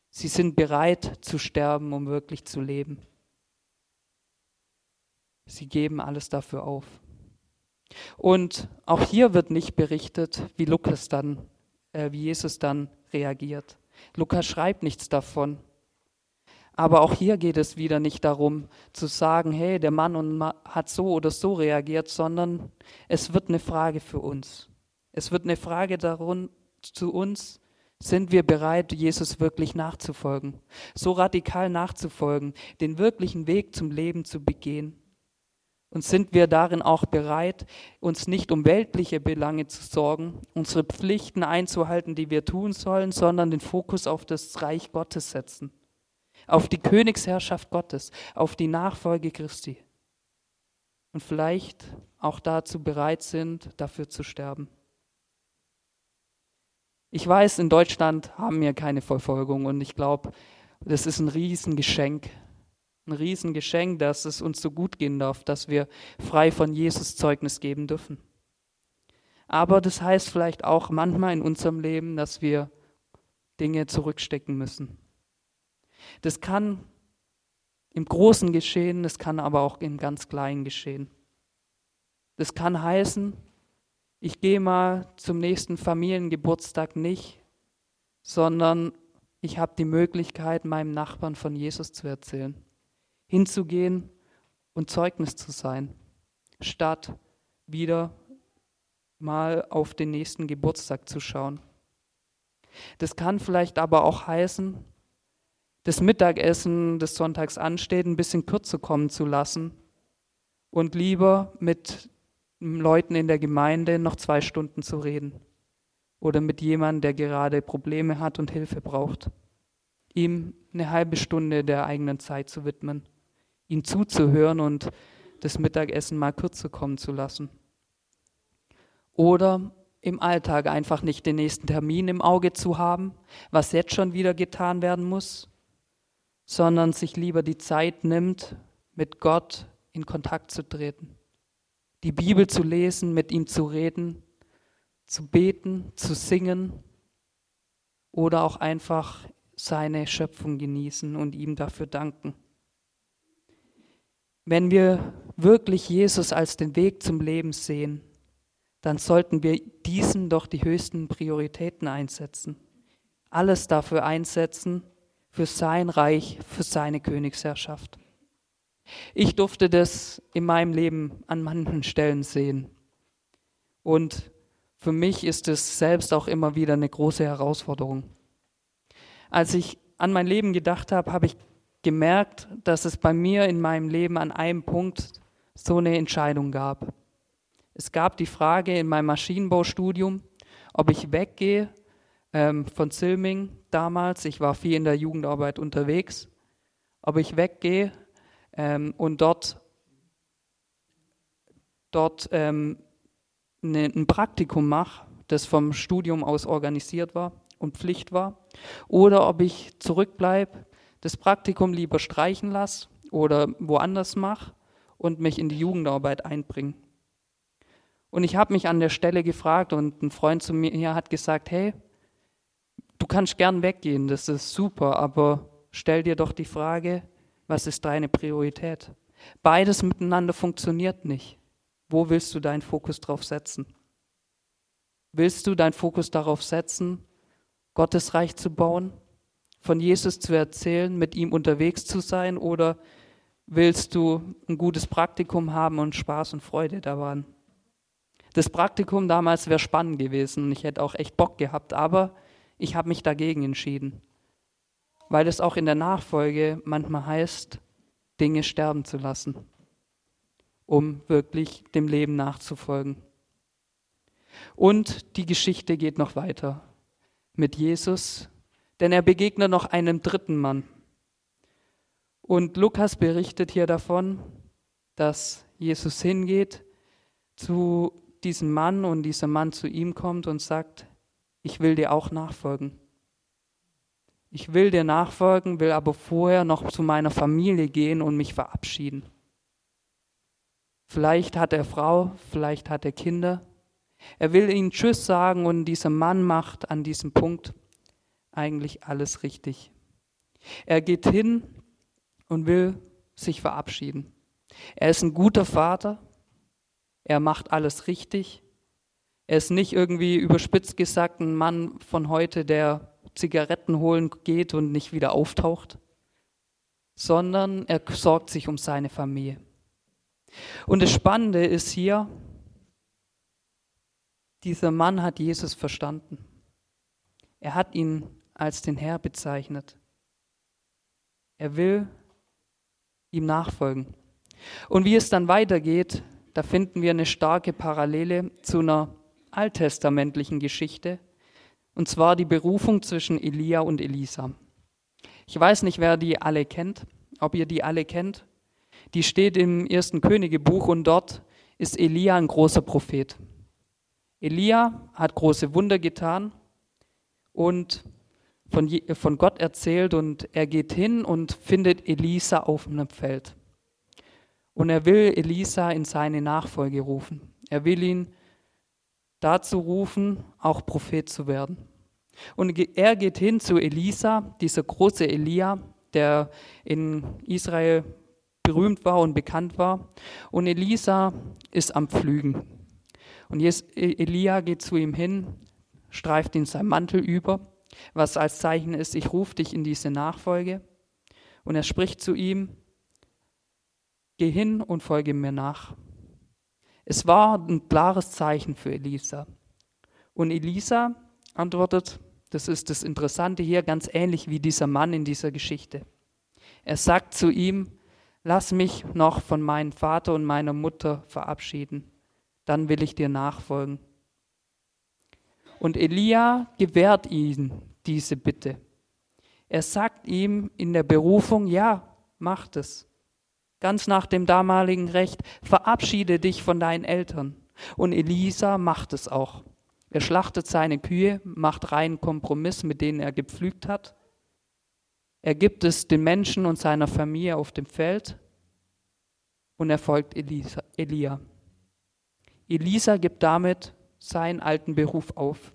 Sie 0.10 0.28
sind 0.28 0.56
bereit 0.56 1.20
zu 1.22 1.38
sterben, 1.38 1.94
um 1.94 2.08
wirklich 2.08 2.46
zu 2.46 2.62
leben. 2.62 3.00
Sie 5.46 5.68
geben 5.68 6.00
alles 6.02 6.30
dafür 6.30 6.64
auf. 6.64 6.86
Und 8.18 8.68
auch 8.86 9.04
hier 9.04 9.34
wird 9.34 9.52
nicht 9.52 9.76
berichtet, 9.76 10.44
wie 10.58 10.66
Lukas 10.66 11.10
dann, 11.10 11.44
äh, 11.94 12.12
wie 12.12 12.24
Jesus 12.24 12.60
dann 12.60 12.90
reagiert. 13.14 13.78
Lukas 14.16 14.46
schreibt 14.46 14.84
nichts 14.84 15.10
davon. 15.10 15.58
Aber 16.80 17.02
auch 17.02 17.14
hier 17.14 17.36
geht 17.36 17.58
es 17.58 17.76
wieder 17.76 18.00
nicht 18.00 18.24
darum 18.24 18.70
zu 18.94 19.08
sagen, 19.08 19.52
hey, 19.52 19.82
der 19.82 19.92
Mann 19.92 20.42
hat 20.64 20.88
so 20.88 21.12
oder 21.12 21.30
so 21.30 21.52
reagiert, 21.52 22.08
sondern 22.08 22.72
es 23.10 23.34
wird 23.34 23.50
eine 23.50 23.60
Frage 23.60 24.00
für 24.00 24.20
uns. 24.20 24.70
Es 25.12 25.30
wird 25.30 25.44
eine 25.44 25.58
Frage 25.58 25.98
darum, 25.98 26.50
zu 26.82 27.12
uns, 27.12 27.60
sind 28.02 28.32
wir 28.32 28.44
bereit, 28.44 28.94
Jesus 28.94 29.42
wirklich 29.42 29.76
nachzufolgen, 29.76 30.62
so 30.96 31.12
radikal 31.12 31.70
nachzufolgen, 31.70 32.54
den 32.80 32.98
wirklichen 32.98 33.46
Weg 33.46 33.76
zum 33.76 33.92
Leben 33.92 34.24
zu 34.24 34.42
begehen? 34.42 34.96
Und 35.90 36.06
sind 36.06 36.32
wir 36.32 36.48
darin 36.48 36.82
auch 36.82 37.04
bereit, 37.04 37.66
uns 38.00 38.26
nicht 38.26 38.54
um 38.54 38.64
weltliche 38.64 39.20
Belange 39.20 39.68
zu 39.68 39.84
sorgen, 39.84 40.40
unsere 40.54 40.86
Pflichten 40.86 41.44
einzuhalten, 41.44 42.16
die 42.16 42.30
wir 42.30 42.46
tun 42.46 42.72
sollen, 42.72 43.12
sondern 43.12 43.52
den 43.52 43.60
Fokus 43.60 44.08
auf 44.08 44.24
das 44.24 44.62
Reich 44.62 44.94
Gottes 44.94 45.32
setzen? 45.32 45.74
Auf 46.48 46.68
die 46.68 46.78
Königsherrschaft 46.78 47.70
Gottes, 47.70 48.12
auf 48.36 48.56
die 48.56 48.68
Nachfolge 48.68 49.32
Christi. 49.32 49.78
Und 51.12 51.22
vielleicht 51.22 51.86
auch 52.20 52.40
dazu 52.40 52.84
bereit 52.84 53.24
sind, 53.24 53.70
dafür 53.78 54.10
zu 54.10 54.24
sterben. 54.24 54.70
Ich 57.12 57.28
weiß, 57.28 57.58
in 57.58 57.70
Deutschland 57.70 58.38
haben 58.38 58.62
wir 58.62 58.74
keine 58.74 59.02
Verfolgung 59.02 59.66
und 59.66 59.82
ich 59.82 59.96
glaube, 59.96 60.32
das 60.82 61.08
ist 61.08 61.20
ein 61.20 61.28
Riesengeschenk. 61.28 62.30
Ein 63.08 63.14
Riesengeschenk, 63.14 63.98
dass 63.98 64.26
es 64.26 64.42
uns 64.42 64.62
so 64.62 64.70
gut 64.70 65.00
gehen 65.00 65.18
darf, 65.18 65.44
dass 65.44 65.68
wir 65.68 65.88
frei 66.20 66.52
von 66.52 66.74
Jesus 66.74 67.16
Zeugnis 67.16 67.60
geben 67.60 67.88
dürfen. 67.88 68.20
Aber 69.48 69.82
das 69.82 70.04
heißt 70.04 70.30
vielleicht 70.30 70.64
auch 70.64 70.92
manchmal 70.92 71.34
in 71.34 71.42
unserem 71.42 71.80
Leben, 71.80 72.16
dass 72.16 72.44
wir 72.44 72.70
Dinge 73.60 73.88
zurückstecken 73.88 74.56
müssen. 74.56 75.00
Das 76.22 76.42
kann 76.42 76.84
im 77.94 78.06
Großen 78.06 78.54
geschehen, 78.54 79.04
das 79.04 79.18
kann 79.18 79.40
aber 79.40 79.62
auch 79.62 79.80
im 79.82 79.98
ganz 79.98 80.28
Kleinen 80.30 80.64
geschehen. 80.64 81.10
Das 82.36 82.54
kann 82.54 82.82
heißen, 82.82 83.36
ich 84.22 84.40
gehe 84.40 84.60
mal 84.60 85.12
zum 85.18 85.40
nächsten 85.40 85.78
Familiengeburtstag 85.78 86.96
nicht, 86.96 87.42
sondern 88.22 88.94
ich 89.42 89.58
habe 89.58 89.74
die 89.78 89.86
Möglichkeit, 89.86 90.66
meinem 90.66 90.92
Nachbarn 90.92 91.36
von 91.36 91.56
Jesus 91.56 91.92
zu 91.94 92.08
erzählen, 92.08 92.56
hinzugehen 93.28 94.10
und 94.74 94.90
Zeugnis 94.90 95.36
zu 95.36 95.52
sein, 95.52 95.94
statt 96.60 97.18
wieder 97.66 98.14
mal 99.20 99.66
auf 99.70 99.94
den 99.94 100.12
nächsten 100.12 100.48
Geburtstag 100.48 101.08
zu 101.08 101.20
schauen. 101.20 101.60
Das 102.98 103.16
kann 103.16 103.40
vielleicht 103.40 103.80
aber 103.80 104.04
auch 104.04 104.28
heißen, 104.28 104.84
das 105.84 106.02
Mittagessen 106.02 107.00
des 107.00 107.16
Sonntags 107.16 107.58
ansteht, 107.58 108.06
ein 108.06 108.18
bisschen 108.18 108.46
kürzer 108.46 108.80
kommen 108.80 109.10
zu 109.10 109.26
lassen 109.26 109.72
und 110.70 110.96
lieber 110.96 111.54
mit 111.60 112.10
Leuten 112.60 113.16
in 113.16 113.28
der 113.28 113.40
Gemeinde 113.40 114.00
noch 114.00 114.16
zwei 114.16 114.42
Stunden 114.42 114.82
zu 114.82 115.00
reden 115.00 115.40
oder 116.20 116.42
mit 116.42 116.62
jemandem, 116.62 117.02
der 117.02 117.14
gerade 117.14 117.62
Probleme 117.62 118.20
hat 118.20 118.40
und 118.40 118.52
Hilfe 118.52 118.82
braucht. 118.82 119.30
Ihm 120.14 120.54
eine 120.74 120.90
halbe 120.90 121.16
Stunde 121.16 121.64
der 121.64 121.86
eigenen 121.86 122.20
Zeit 122.20 122.50
zu 122.50 122.66
widmen, 122.66 123.04
ihm 123.68 123.84
zuzuhören 123.84 124.60
und 124.60 124.90
das 125.40 125.60
Mittagessen 125.60 126.18
mal 126.18 126.34
kürzer 126.34 126.70
kommen 126.70 126.98
zu 126.98 127.14
lassen. 127.14 127.50
Oder 129.14 129.72
im 130.02 130.22
Alltag 130.22 130.68
einfach 130.68 131.02
nicht 131.02 131.26
den 131.26 131.38
nächsten 131.38 131.68
Termin 131.68 132.08
im 132.08 132.22
Auge 132.22 132.54
zu 132.54 132.78
haben, 132.78 133.14
was 133.52 133.72
jetzt 133.72 133.94
schon 133.94 134.14
wieder 134.14 134.34
getan 134.34 134.82
werden 134.82 135.06
muss, 135.06 135.50
sondern 136.50 136.94
sich 136.94 137.16
lieber 137.16 137.44
die 137.44 137.60
Zeit 137.60 138.04
nimmt, 138.04 138.56
mit 138.96 139.20
Gott 139.20 139.68
in 139.92 140.08
Kontakt 140.08 140.50
zu 140.50 140.68
treten, 140.68 141.16
die 142.04 142.12
Bibel 142.12 142.48
zu 142.48 142.64
lesen, 142.64 143.14
mit 143.14 143.32
ihm 143.32 143.46
zu 143.46 143.66
reden, 143.66 144.24
zu 145.06 145.28
beten, 145.28 145.94
zu 145.96 146.16
singen 146.16 146.74
oder 148.12 148.42
auch 148.42 148.56
einfach 148.56 149.30
seine 149.56 150.08
Schöpfung 150.08 150.58
genießen 150.58 151.16
und 151.16 151.36
ihm 151.36 151.56
dafür 151.56 151.86
danken. 151.86 152.34
Wenn 154.44 154.72
wir 154.72 155.14
wirklich 155.38 155.88
Jesus 155.88 156.34
als 156.34 156.58
den 156.58 156.76
Weg 156.76 157.04
zum 157.04 157.22
Leben 157.22 157.54
sehen, 157.54 158.02
dann 158.82 158.98
sollten 158.98 159.44
wir 159.44 159.62
diesen 159.86 160.30
doch 160.30 160.48
die 160.48 160.64
höchsten 160.64 161.10
Prioritäten 161.10 161.88
einsetzen. 161.88 162.56
Alles 163.30 163.68
dafür 163.68 164.04
einsetzen, 164.04 164.84
für 165.30 165.46
sein 165.46 165.90
Reich, 165.90 166.40
für 166.48 166.64
seine 166.64 167.00
Königsherrschaft. 167.00 167.98
Ich 169.14 169.36
durfte 169.36 169.70
das 169.70 170.22
in 170.34 170.46
meinem 170.46 170.74
Leben 170.74 171.24
an 171.28 171.42
manchen 171.42 171.84
Stellen 171.84 172.24
sehen. 172.24 172.70
Und 173.84 174.32
für 174.78 174.92
mich 174.92 175.24
ist 175.24 175.48
es 175.48 175.78
selbst 175.78 176.14
auch 176.14 176.28
immer 176.28 176.56
wieder 176.56 176.74
eine 176.74 176.90
große 176.90 177.24
Herausforderung. 177.24 178.04
Als 179.30 179.54
ich 179.54 179.78
an 179.98 180.12
mein 180.12 180.28
Leben 180.28 180.54
gedacht 180.54 180.92
habe, 180.92 181.12
habe 181.12 181.28
ich 181.28 181.38
gemerkt, 181.84 182.48
dass 182.64 182.86
es 182.86 182.98
bei 182.98 183.14
mir 183.14 183.46
in 183.46 183.62
meinem 183.62 183.90
Leben 183.90 184.18
an 184.18 184.32
einem 184.32 184.64
Punkt 184.64 185.12
so 185.54 185.78
eine 185.78 185.98
Entscheidung 185.98 186.52
gab. 186.52 186.94
Es 187.74 187.92
gab 187.92 188.18
die 188.18 188.26
Frage 188.26 188.78
in 188.78 188.88
meinem 188.88 189.06
Maschinenbaustudium, 189.08 190.24
ob 190.74 190.90
ich 190.90 191.12
weggehe 191.12 191.70
ähm, 192.34 192.66
von 192.68 192.92
Zilming 192.92 193.50
damals, 193.72 194.26
ich 194.26 194.40
war 194.40 194.56
viel 194.56 194.76
in 194.76 194.84
der 194.84 194.96
Jugendarbeit 194.96 195.60
unterwegs, 195.60 196.28
ob 197.02 197.18
ich 197.18 197.38
weggehe 197.38 197.92
ähm, 198.54 198.94
und 198.98 199.22
dort, 199.22 199.60
dort 201.92 202.30
ähm, 202.32 202.78
ne, 203.62 203.86
ein 203.86 204.08
Praktikum 204.08 204.68
mache, 204.68 205.06
das 205.28 205.46
vom 205.46 205.74
Studium 205.74 206.24
aus 206.24 206.46
organisiert 206.46 207.16
war 207.16 207.32
und 207.58 207.78
Pflicht 207.78 208.12
war, 208.12 208.46
oder 208.88 209.28
ob 209.28 209.42
ich 209.42 209.80
zurückbleibe, 209.80 210.66
das 211.02 211.18
Praktikum 211.18 211.74
lieber 211.74 212.00
streichen 212.00 212.52
lasse 212.52 212.90
oder 213.12 213.48
woanders 213.60 214.16
mache 214.16 214.54
und 214.98 215.20
mich 215.20 215.40
in 215.40 215.50
die 215.50 215.58
Jugendarbeit 215.58 216.26
einbringe. 216.26 216.74
Und 218.12 218.24
ich 218.24 218.36
habe 218.36 218.54
mich 218.54 218.68
an 218.68 218.80
der 218.80 218.90
Stelle 218.90 219.24
gefragt 219.24 219.72
und 219.72 220.02
ein 220.02 220.12
Freund 220.12 220.42
zu 220.42 220.54
mir 220.54 220.96
hat 220.96 221.10
gesagt, 221.10 221.52
hey, 221.52 221.74
du 223.00 223.08
kannst 223.08 223.38
gern 223.38 223.64
weggehen, 223.64 224.08
das 224.08 224.30
ist 224.30 224.54
super, 224.54 224.98
aber 224.98 225.50
stell 225.72 226.04
dir 226.04 226.16
doch 226.16 226.32
die 226.32 226.46
Frage, 226.46 227.04
was 227.48 227.66
ist 227.66 227.84
deine 227.86 228.08
Priorität? 228.08 228.92
Beides 229.42 229.84
miteinander 229.84 230.34
funktioniert 230.34 231.06
nicht. 231.06 231.40
Wo 231.90 232.10
willst 232.10 232.34
du 232.36 232.40
deinen 232.40 232.62
Fokus 232.62 233.00
drauf 233.00 233.24
setzen? 233.24 233.66
Willst 235.12 235.48
du 235.48 235.56
deinen 235.56 235.74
Fokus 235.74 236.12
darauf 236.12 236.44
setzen, 236.44 237.04
Gottes 237.74 238.14
Reich 238.14 238.36
zu 238.36 238.52
bauen, 238.52 238.94
von 239.60 239.80
Jesus 239.80 240.20
zu 240.20 240.34
erzählen, 240.34 240.96
mit 240.96 241.16
ihm 241.16 241.34
unterwegs 241.34 241.86
zu 241.86 242.00
sein 242.00 242.38
oder 242.38 242.78
willst 243.48 243.96
du 243.96 244.36
ein 244.48 244.58
gutes 244.58 244.86
Praktikum 244.86 245.54
haben 245.54 245.80
und 245.80 245.96
Spaß 245.96 246.34
und 246.34 246.42
Freude 246.42 246.82
daran? 246.82 247.26
Das 248.34 248.50
Praktikum 248.50 249.08
damals 249.08 249.48
wäre 249.48 249.60
spannend 249.60 249.98
gewesen 249.98 250.46
und 250.46 250.52
ich 250.52 250.64
hätte 250.64 250.84
auch 250.84 250.94
echt 250.94 251.18
Bock 251.18 251.40
gehabt, 251.40 251.74
aber 251.74 252.16
ich 252.60 252.76
habe 252.76 252.90
mich 252.90 253.02
dagegen 253.02 253.42
entschieden, 253.44 254.02
weil 255.08 255.28
es 255.28 255.42
auch 255.42 255.58
in 255.58 255.66
der 255.66 255.76
Nachfolge 255.76 256.62
manchmal 256.66 257.08
heißt, 257.08 257.60
Dinge 258.20 258.44
sterben 258.44 258.86
zu 258.86 258.98
lassen, 258.98 259.36
um 260.68 261.02
wirklich 261.08 261.64
dem 261.74 261.88
Leben 261.88 262.16
nachzufolgen. 262.16 262.98
Und 264.56 265.18
die 265.18 265.26
Geschichte 265.26 265.78
geht 265.78 265.98
noch 265.98 266.16
weiter 266.16 266.64
mit 267.34 267.56
Jesus, 267.56 268.30
denn 268.80 268.92
er 268.92 269.02
begegnet 269.02 269.50
noch 269.50 269.66
einem 269.66 270.02
dritten 270.02 270.38
Mann. 270.38 270.64
Und 272.22 272.58
Lukas 272.58 272.98
berichtet 272.98 273.52
hier 273.52 273.66
davon, 273.66 274.20
dass 274.96 275.46
Jesus 275.58 276.02
hingeht 276.02 276.64
zu 277.36 278.04
diesem 278.24 278.52
Mann 278.52 278.84
und 278.84 279.04
dieser 279.04 279.28
Mann 279.28 279.54
zu 279.54 279.68
ihm 279.68 279.96
kommt 279.96 280.28
und 280.28 280.42
sagt, 280.42 280.89
ich 281.42 281.60
will 281.60 281.76
dir 281.76 281.92
auch 281.92 282.12
nachfolgen. 282.12 282.80
Ich 284.32 284.54
will 284.54 284.70
dir 284.70 284.84
nachfolgen, 284.84 285.60
will 285.60 285.72
aber 285.72 285.94
vorher 285.94 286.44
noch 286.44 286.70
zu 286.70 286.84
meiner 286.84 287.10
Familie 287.10 287.68
gehen 287.68 288.02
und 288.02 288.16
mich 288.16 288.34
verabschieden. 288.34 289.04
Vielleicht 290.86 291.38
hat 291.38 291.54
er 291.54 291.66
Frau, 291.66 292.12
vielleicht 292.32 292.70
hat 292.70 292.86
er 292.86 292.92
Kinder. 292.92 293.46
Er 294.18 294.34
will 294.34 294.50
ihnen 294.50 294.72
Tschüss 294.72 295.06
sagen 295.06 295.46
und 295.46 295.66
dieser 295.66 295.90
Mann 295.90 296.24
macht 296.24 296.70
an 296.70 296.84
diesem 296.84 297.12
Punkt 297.12 297.54
eigentlich 298.32 298.84
alles 298.84 299.24
richtig. 299.24 299.72
Er 300.66 300.82
geht 300.82 301.08
hin 301.08 301.44
und 302.28 302.46
will 302.46 302.80
sich 303.16 303.42
verabschieden. 303.42 304.12
Er 304.76 304.90
ist 304.90 305.04
ein 305.04 305.14
guter 305.14 305.46
Vater, 305.46 306.02
er 307.04 307.20
macht 307.20 307.52
alles 307.52 307.88
richtig. 307.88 308.44
Er 309.30 309.38
ist 309.38 309.52
nicht 309.52 309.74
irgendwie 309.74 310.16
überspitzt 310.16 310.76
gesagt 310.76 311.20
ein 311.20 311.36
Mann 311.36 311.80
von 311.82 312.10
heute, 312.10 312.46
der 312.46 312.98
Zigaretten 313.14 313.78
holen 313.78 314.10
geht 314.24 314.56
und 314.56 314.72
nicht 314.72 314.92
wieder 314.92 315.12
auftaucht, 315.12 315.78
sondern 316.96 317.68
er 317.68 317.80
sorgt 317.92 318.32
sich 318.32 318.48
um 318.48 318.58
seine 318.58 318.90
Familie. 318.90 319.40
Und 320.66 320.82
das 320.82 320.92
Spannende 320.92 321.46
ist 321.46 321.70
hier, 321.70 322.10
dieser 324.44 324.72
Mann 324.72 325.04
hat 325.04 325.20
Jesus 325.20 325.54
verstanden. 325.54 326.18
Er 327.40 327.54
hat 327.54 327.76
ihn 327.76 328.10
als 328.34 328.64
den 328.64 328.78
Herr 328.78 328.98
bezeichnet. 328.98 329.78
Er 331.38 331.56
will 331.56 331.88
ihm 333.12 333.28
nachfolgen. 333.28 333.94
Und 334.70 334.86
wie 334.86 334.96
es 334.96 335.12
dann 335.12 335.28
weitergeht, 335.28 336.02
da 336.34 336.42
finden 336.42 336.82
wir 336.82 336.90
eine 336.90 337.06
starke 337.06 337.54
Parallele 337.54 338.32
zu 338.42 338.62
einer 338.62 338.96
alttestamentlichen 339.32 340.40
Geschichte, 340.40 341.00
und 341.74 341.88
zwar 341.88 342.16
die 342.16 342.26
Berufung 342.26 342.82
zwischen 342.82 343.22
Elia 343.22 343.62
und 343.62 343.82
Elisa. 343.82 344.32
Ich 345.26 345.40
weiß 345.40 345.64
nicht, 345.64 345.80
wer 345.80 345.98
die 345.98 346.22
alle 346.22 346.46
kennt, 346.46 346.86
ob 347.20 347.36
ihr 347.36 347.46
die 347.46 347.64
alle 347.64 347.86
kennt. 347.86 348.26
Die 348.94 349.04
steht 349.04 349.38
im 349.38 349.66
ersten 349.68 350.02
Königebuch 350.02 350.68
und 350.68 350.84
dort 350.86 351.22
ist 351.58 351.80
Elia 351.80 352.16
ein 352.16 352.28
großer 352.28 352.62
Prophet. 352.62 353.18
Elia 354.22 354.90
hat 354.94 355.16
große 355.16 355.54
Wunder 355.54 355.80
getan 355.80 356.34
und 357.32 357.84
von, 358.50 358.70
von 358.94 359.18
Gott 359.18 359.40
erzählt 359.40 359.94
und 359.94 360.28
er 360.34 360.48
geht 360.48 360.74
hin 360.74 361.06
und 361.06 361.34
findet 361.34 361.88
Elisa 361.88 362.40
auf 362.40 362.68
einem 362.68 362.90
Feld. 362.90 363.36
Und 364.54 364.70
er 364.70 364.86
will 364.86 365.14
Elisa 365.16 365.72
in 365.72 365.86
seine 365.86 366.22
Nachfolge 366.22 366.82
rufen. 366.82 367.22
Er 367.50 367.64
will 367.64 367.82
ihn 367.82 368.10
dazu 369.20 369.60
rufen, 369.60 370.24
auch 370.40 370.66
Prophet 370.66 371.10
zu 371.10 371.28
werden. 371.28 371.58
Und 372.36 372.58
er 372.78 372.96
geht 372.96 373.18
hin 373.18 373.40
zu 373.40 373.58
Elisa, 373.58 374.36
dieser 374.42 374.64
große 374.64 375.08
Elia, 375.08 375.60
der 375.94 376.30
in 376.64 377.04
Israel 377.26 377.84
berühmt 378.44 378.84
war 378.86 379.00
und 379.00 379.14
bekannt 379.14 379.58
war. 379.58 379.94
Und 380.32 380.48
Elisa 380.48 381.14
ist 381.52 381.76
am 381.76 381.88
Pflügen. 381.88 382.44
Und 383.30 383.42
e-, 383.42 383.52
Elia 383.76 384.42
geht 384.42 384.62
zu 384.62 384.76
ihm 384.76 384.94
hin, 384.94 385.28
streift 385.90 386.36
ihn 386.36 386.46
sein 386.46 386.66
Mantel 386.66 387.00
über, 387.00 387.40
was 387.94 388.18
als 388.18 388.40
Zeichen 388.40 388.74
ist, 388.74 388.96
ich 388.96 389.14
rufe 389.14 389.36
dich 389.36 389.54
in 389.54 389.64
diese 389.64 389.92
Nachfolge. 389.92 390.62
Und 391.44 391.56
er 391.56 391.64
spricht 391.64 392.02
zu 392.02 392.16
ihm, 392.16 392.50
Geh 394.20 394.30
hin 394.30 394.62
und 394.62 394.84
folge 394.84 395.14
mir 395.14 395.32
nach. 395.32 395.78
Es 396.90 397.06
war 397.06 397.38
ein 397.38 397.70
klares 397.70 398.10
Zeichen 398.10 398.56
für 398.56 398.74
Elisa. 398.74 399.28
Und 400.16 400.32
Elisa 400.32 400.96
antwortet, 401.36 402.00
das 402.32 402.48
ist 402.48 402.72
das 402.72 402.82
Interessante 402.82 403.44
hier, 403.44 403.62
ganz 403.62 403.88
ähnlich 403.94 404.28
wie 404.28 404.40
dieser 404.40 404.66
Mann 404.66 404.94
in 404.94 405.06
dieser 405.06 405.30
Geschichte. 405.30 405.86
Er 406.64 406.78
sagt 406.78 407.14
zu 407.14 407.30
ihm, 407.30 407.70
lass 408.24 408.52
mich 408.52 408.86
noch 408.96 409.22
von 409.22 409.40
meinem 409.40 409.72
Vater 409.72 410.16
und 410.16 410.26
meiner 410.26 410.52
Mutter 410.52 411.04
verabschieden, 411.06 411.92
dann 412.46 412.70
will 412.70 412.82
ich 412.82 412.96
dir 412.96 413.08
nachfolgen. 413.08 413.78
Und 415.60 415.78
Elia 415.78 416.52
gewährt 416.58 417.12
ihm 417.12 417.52
diese 417.86 418.18
Bitte. 418.18 418.60
Er 419.48 419.62
sagt 419.62 420.08
ihm 420.08 420.50
in 420.58 420.74
der 420.74 420.82
Berufung, 420.84 421.46
ja, 421.46 421.96
mach 422.18 422.48
es. 422.56 422.89
Ganz 423.60 423.88
nach 423.88 424.06
dem 424.06 424.26
damaligen 424.26 424.90
Recht, 424.90 425.22
verabschiede 425.44 426.20
dich 426.20 426.44
von 426.44 426.60
deinen 426.60 426.84
Eltern. 426.84 427.36
Und 427.76 427.94
Elisa 427.94 428.58
macht 428.58 428.94
es 428.94 429.08
auch. 429.08 429.44
Er 429.90 430.02
schlachtet 430.02 430.48
seine 430.48 430.78
Kühe, 430.78 431.20
macht 431.24 431.72
reinen 431.72 432.00
Kompromiss, 432.00 432.64
mit 432.64 432.82
denen 432.82 433.00
er 433.00 433.12
gepflügt 433.12 433.68
hat. 433.68 433.96
Er 435.22 435.36
gibt 435.36 435.64
es 435.64 435.88
den 435.88 436.04
Menschen 436.04 436.46
und 436.46 436.58
seiner 436.58 436.88
Familie 436.88 437.36
auf 437.36 437.52
dem 437.52 437.66
Feld 437.66 438.18
und 439.58 439.70
er 439.70 439.78
folgt 439.78 440.16
Elisa, 440.16 440.64
Elia. 440.78 441.20
Elisa 442.48 442.98
gibt 442.98 443.22
damit 443.22 443.74
seinen 444.00 444.40
alten 444.40 444.74
Beruf 444.74 445.12
auf, 445.18 445.54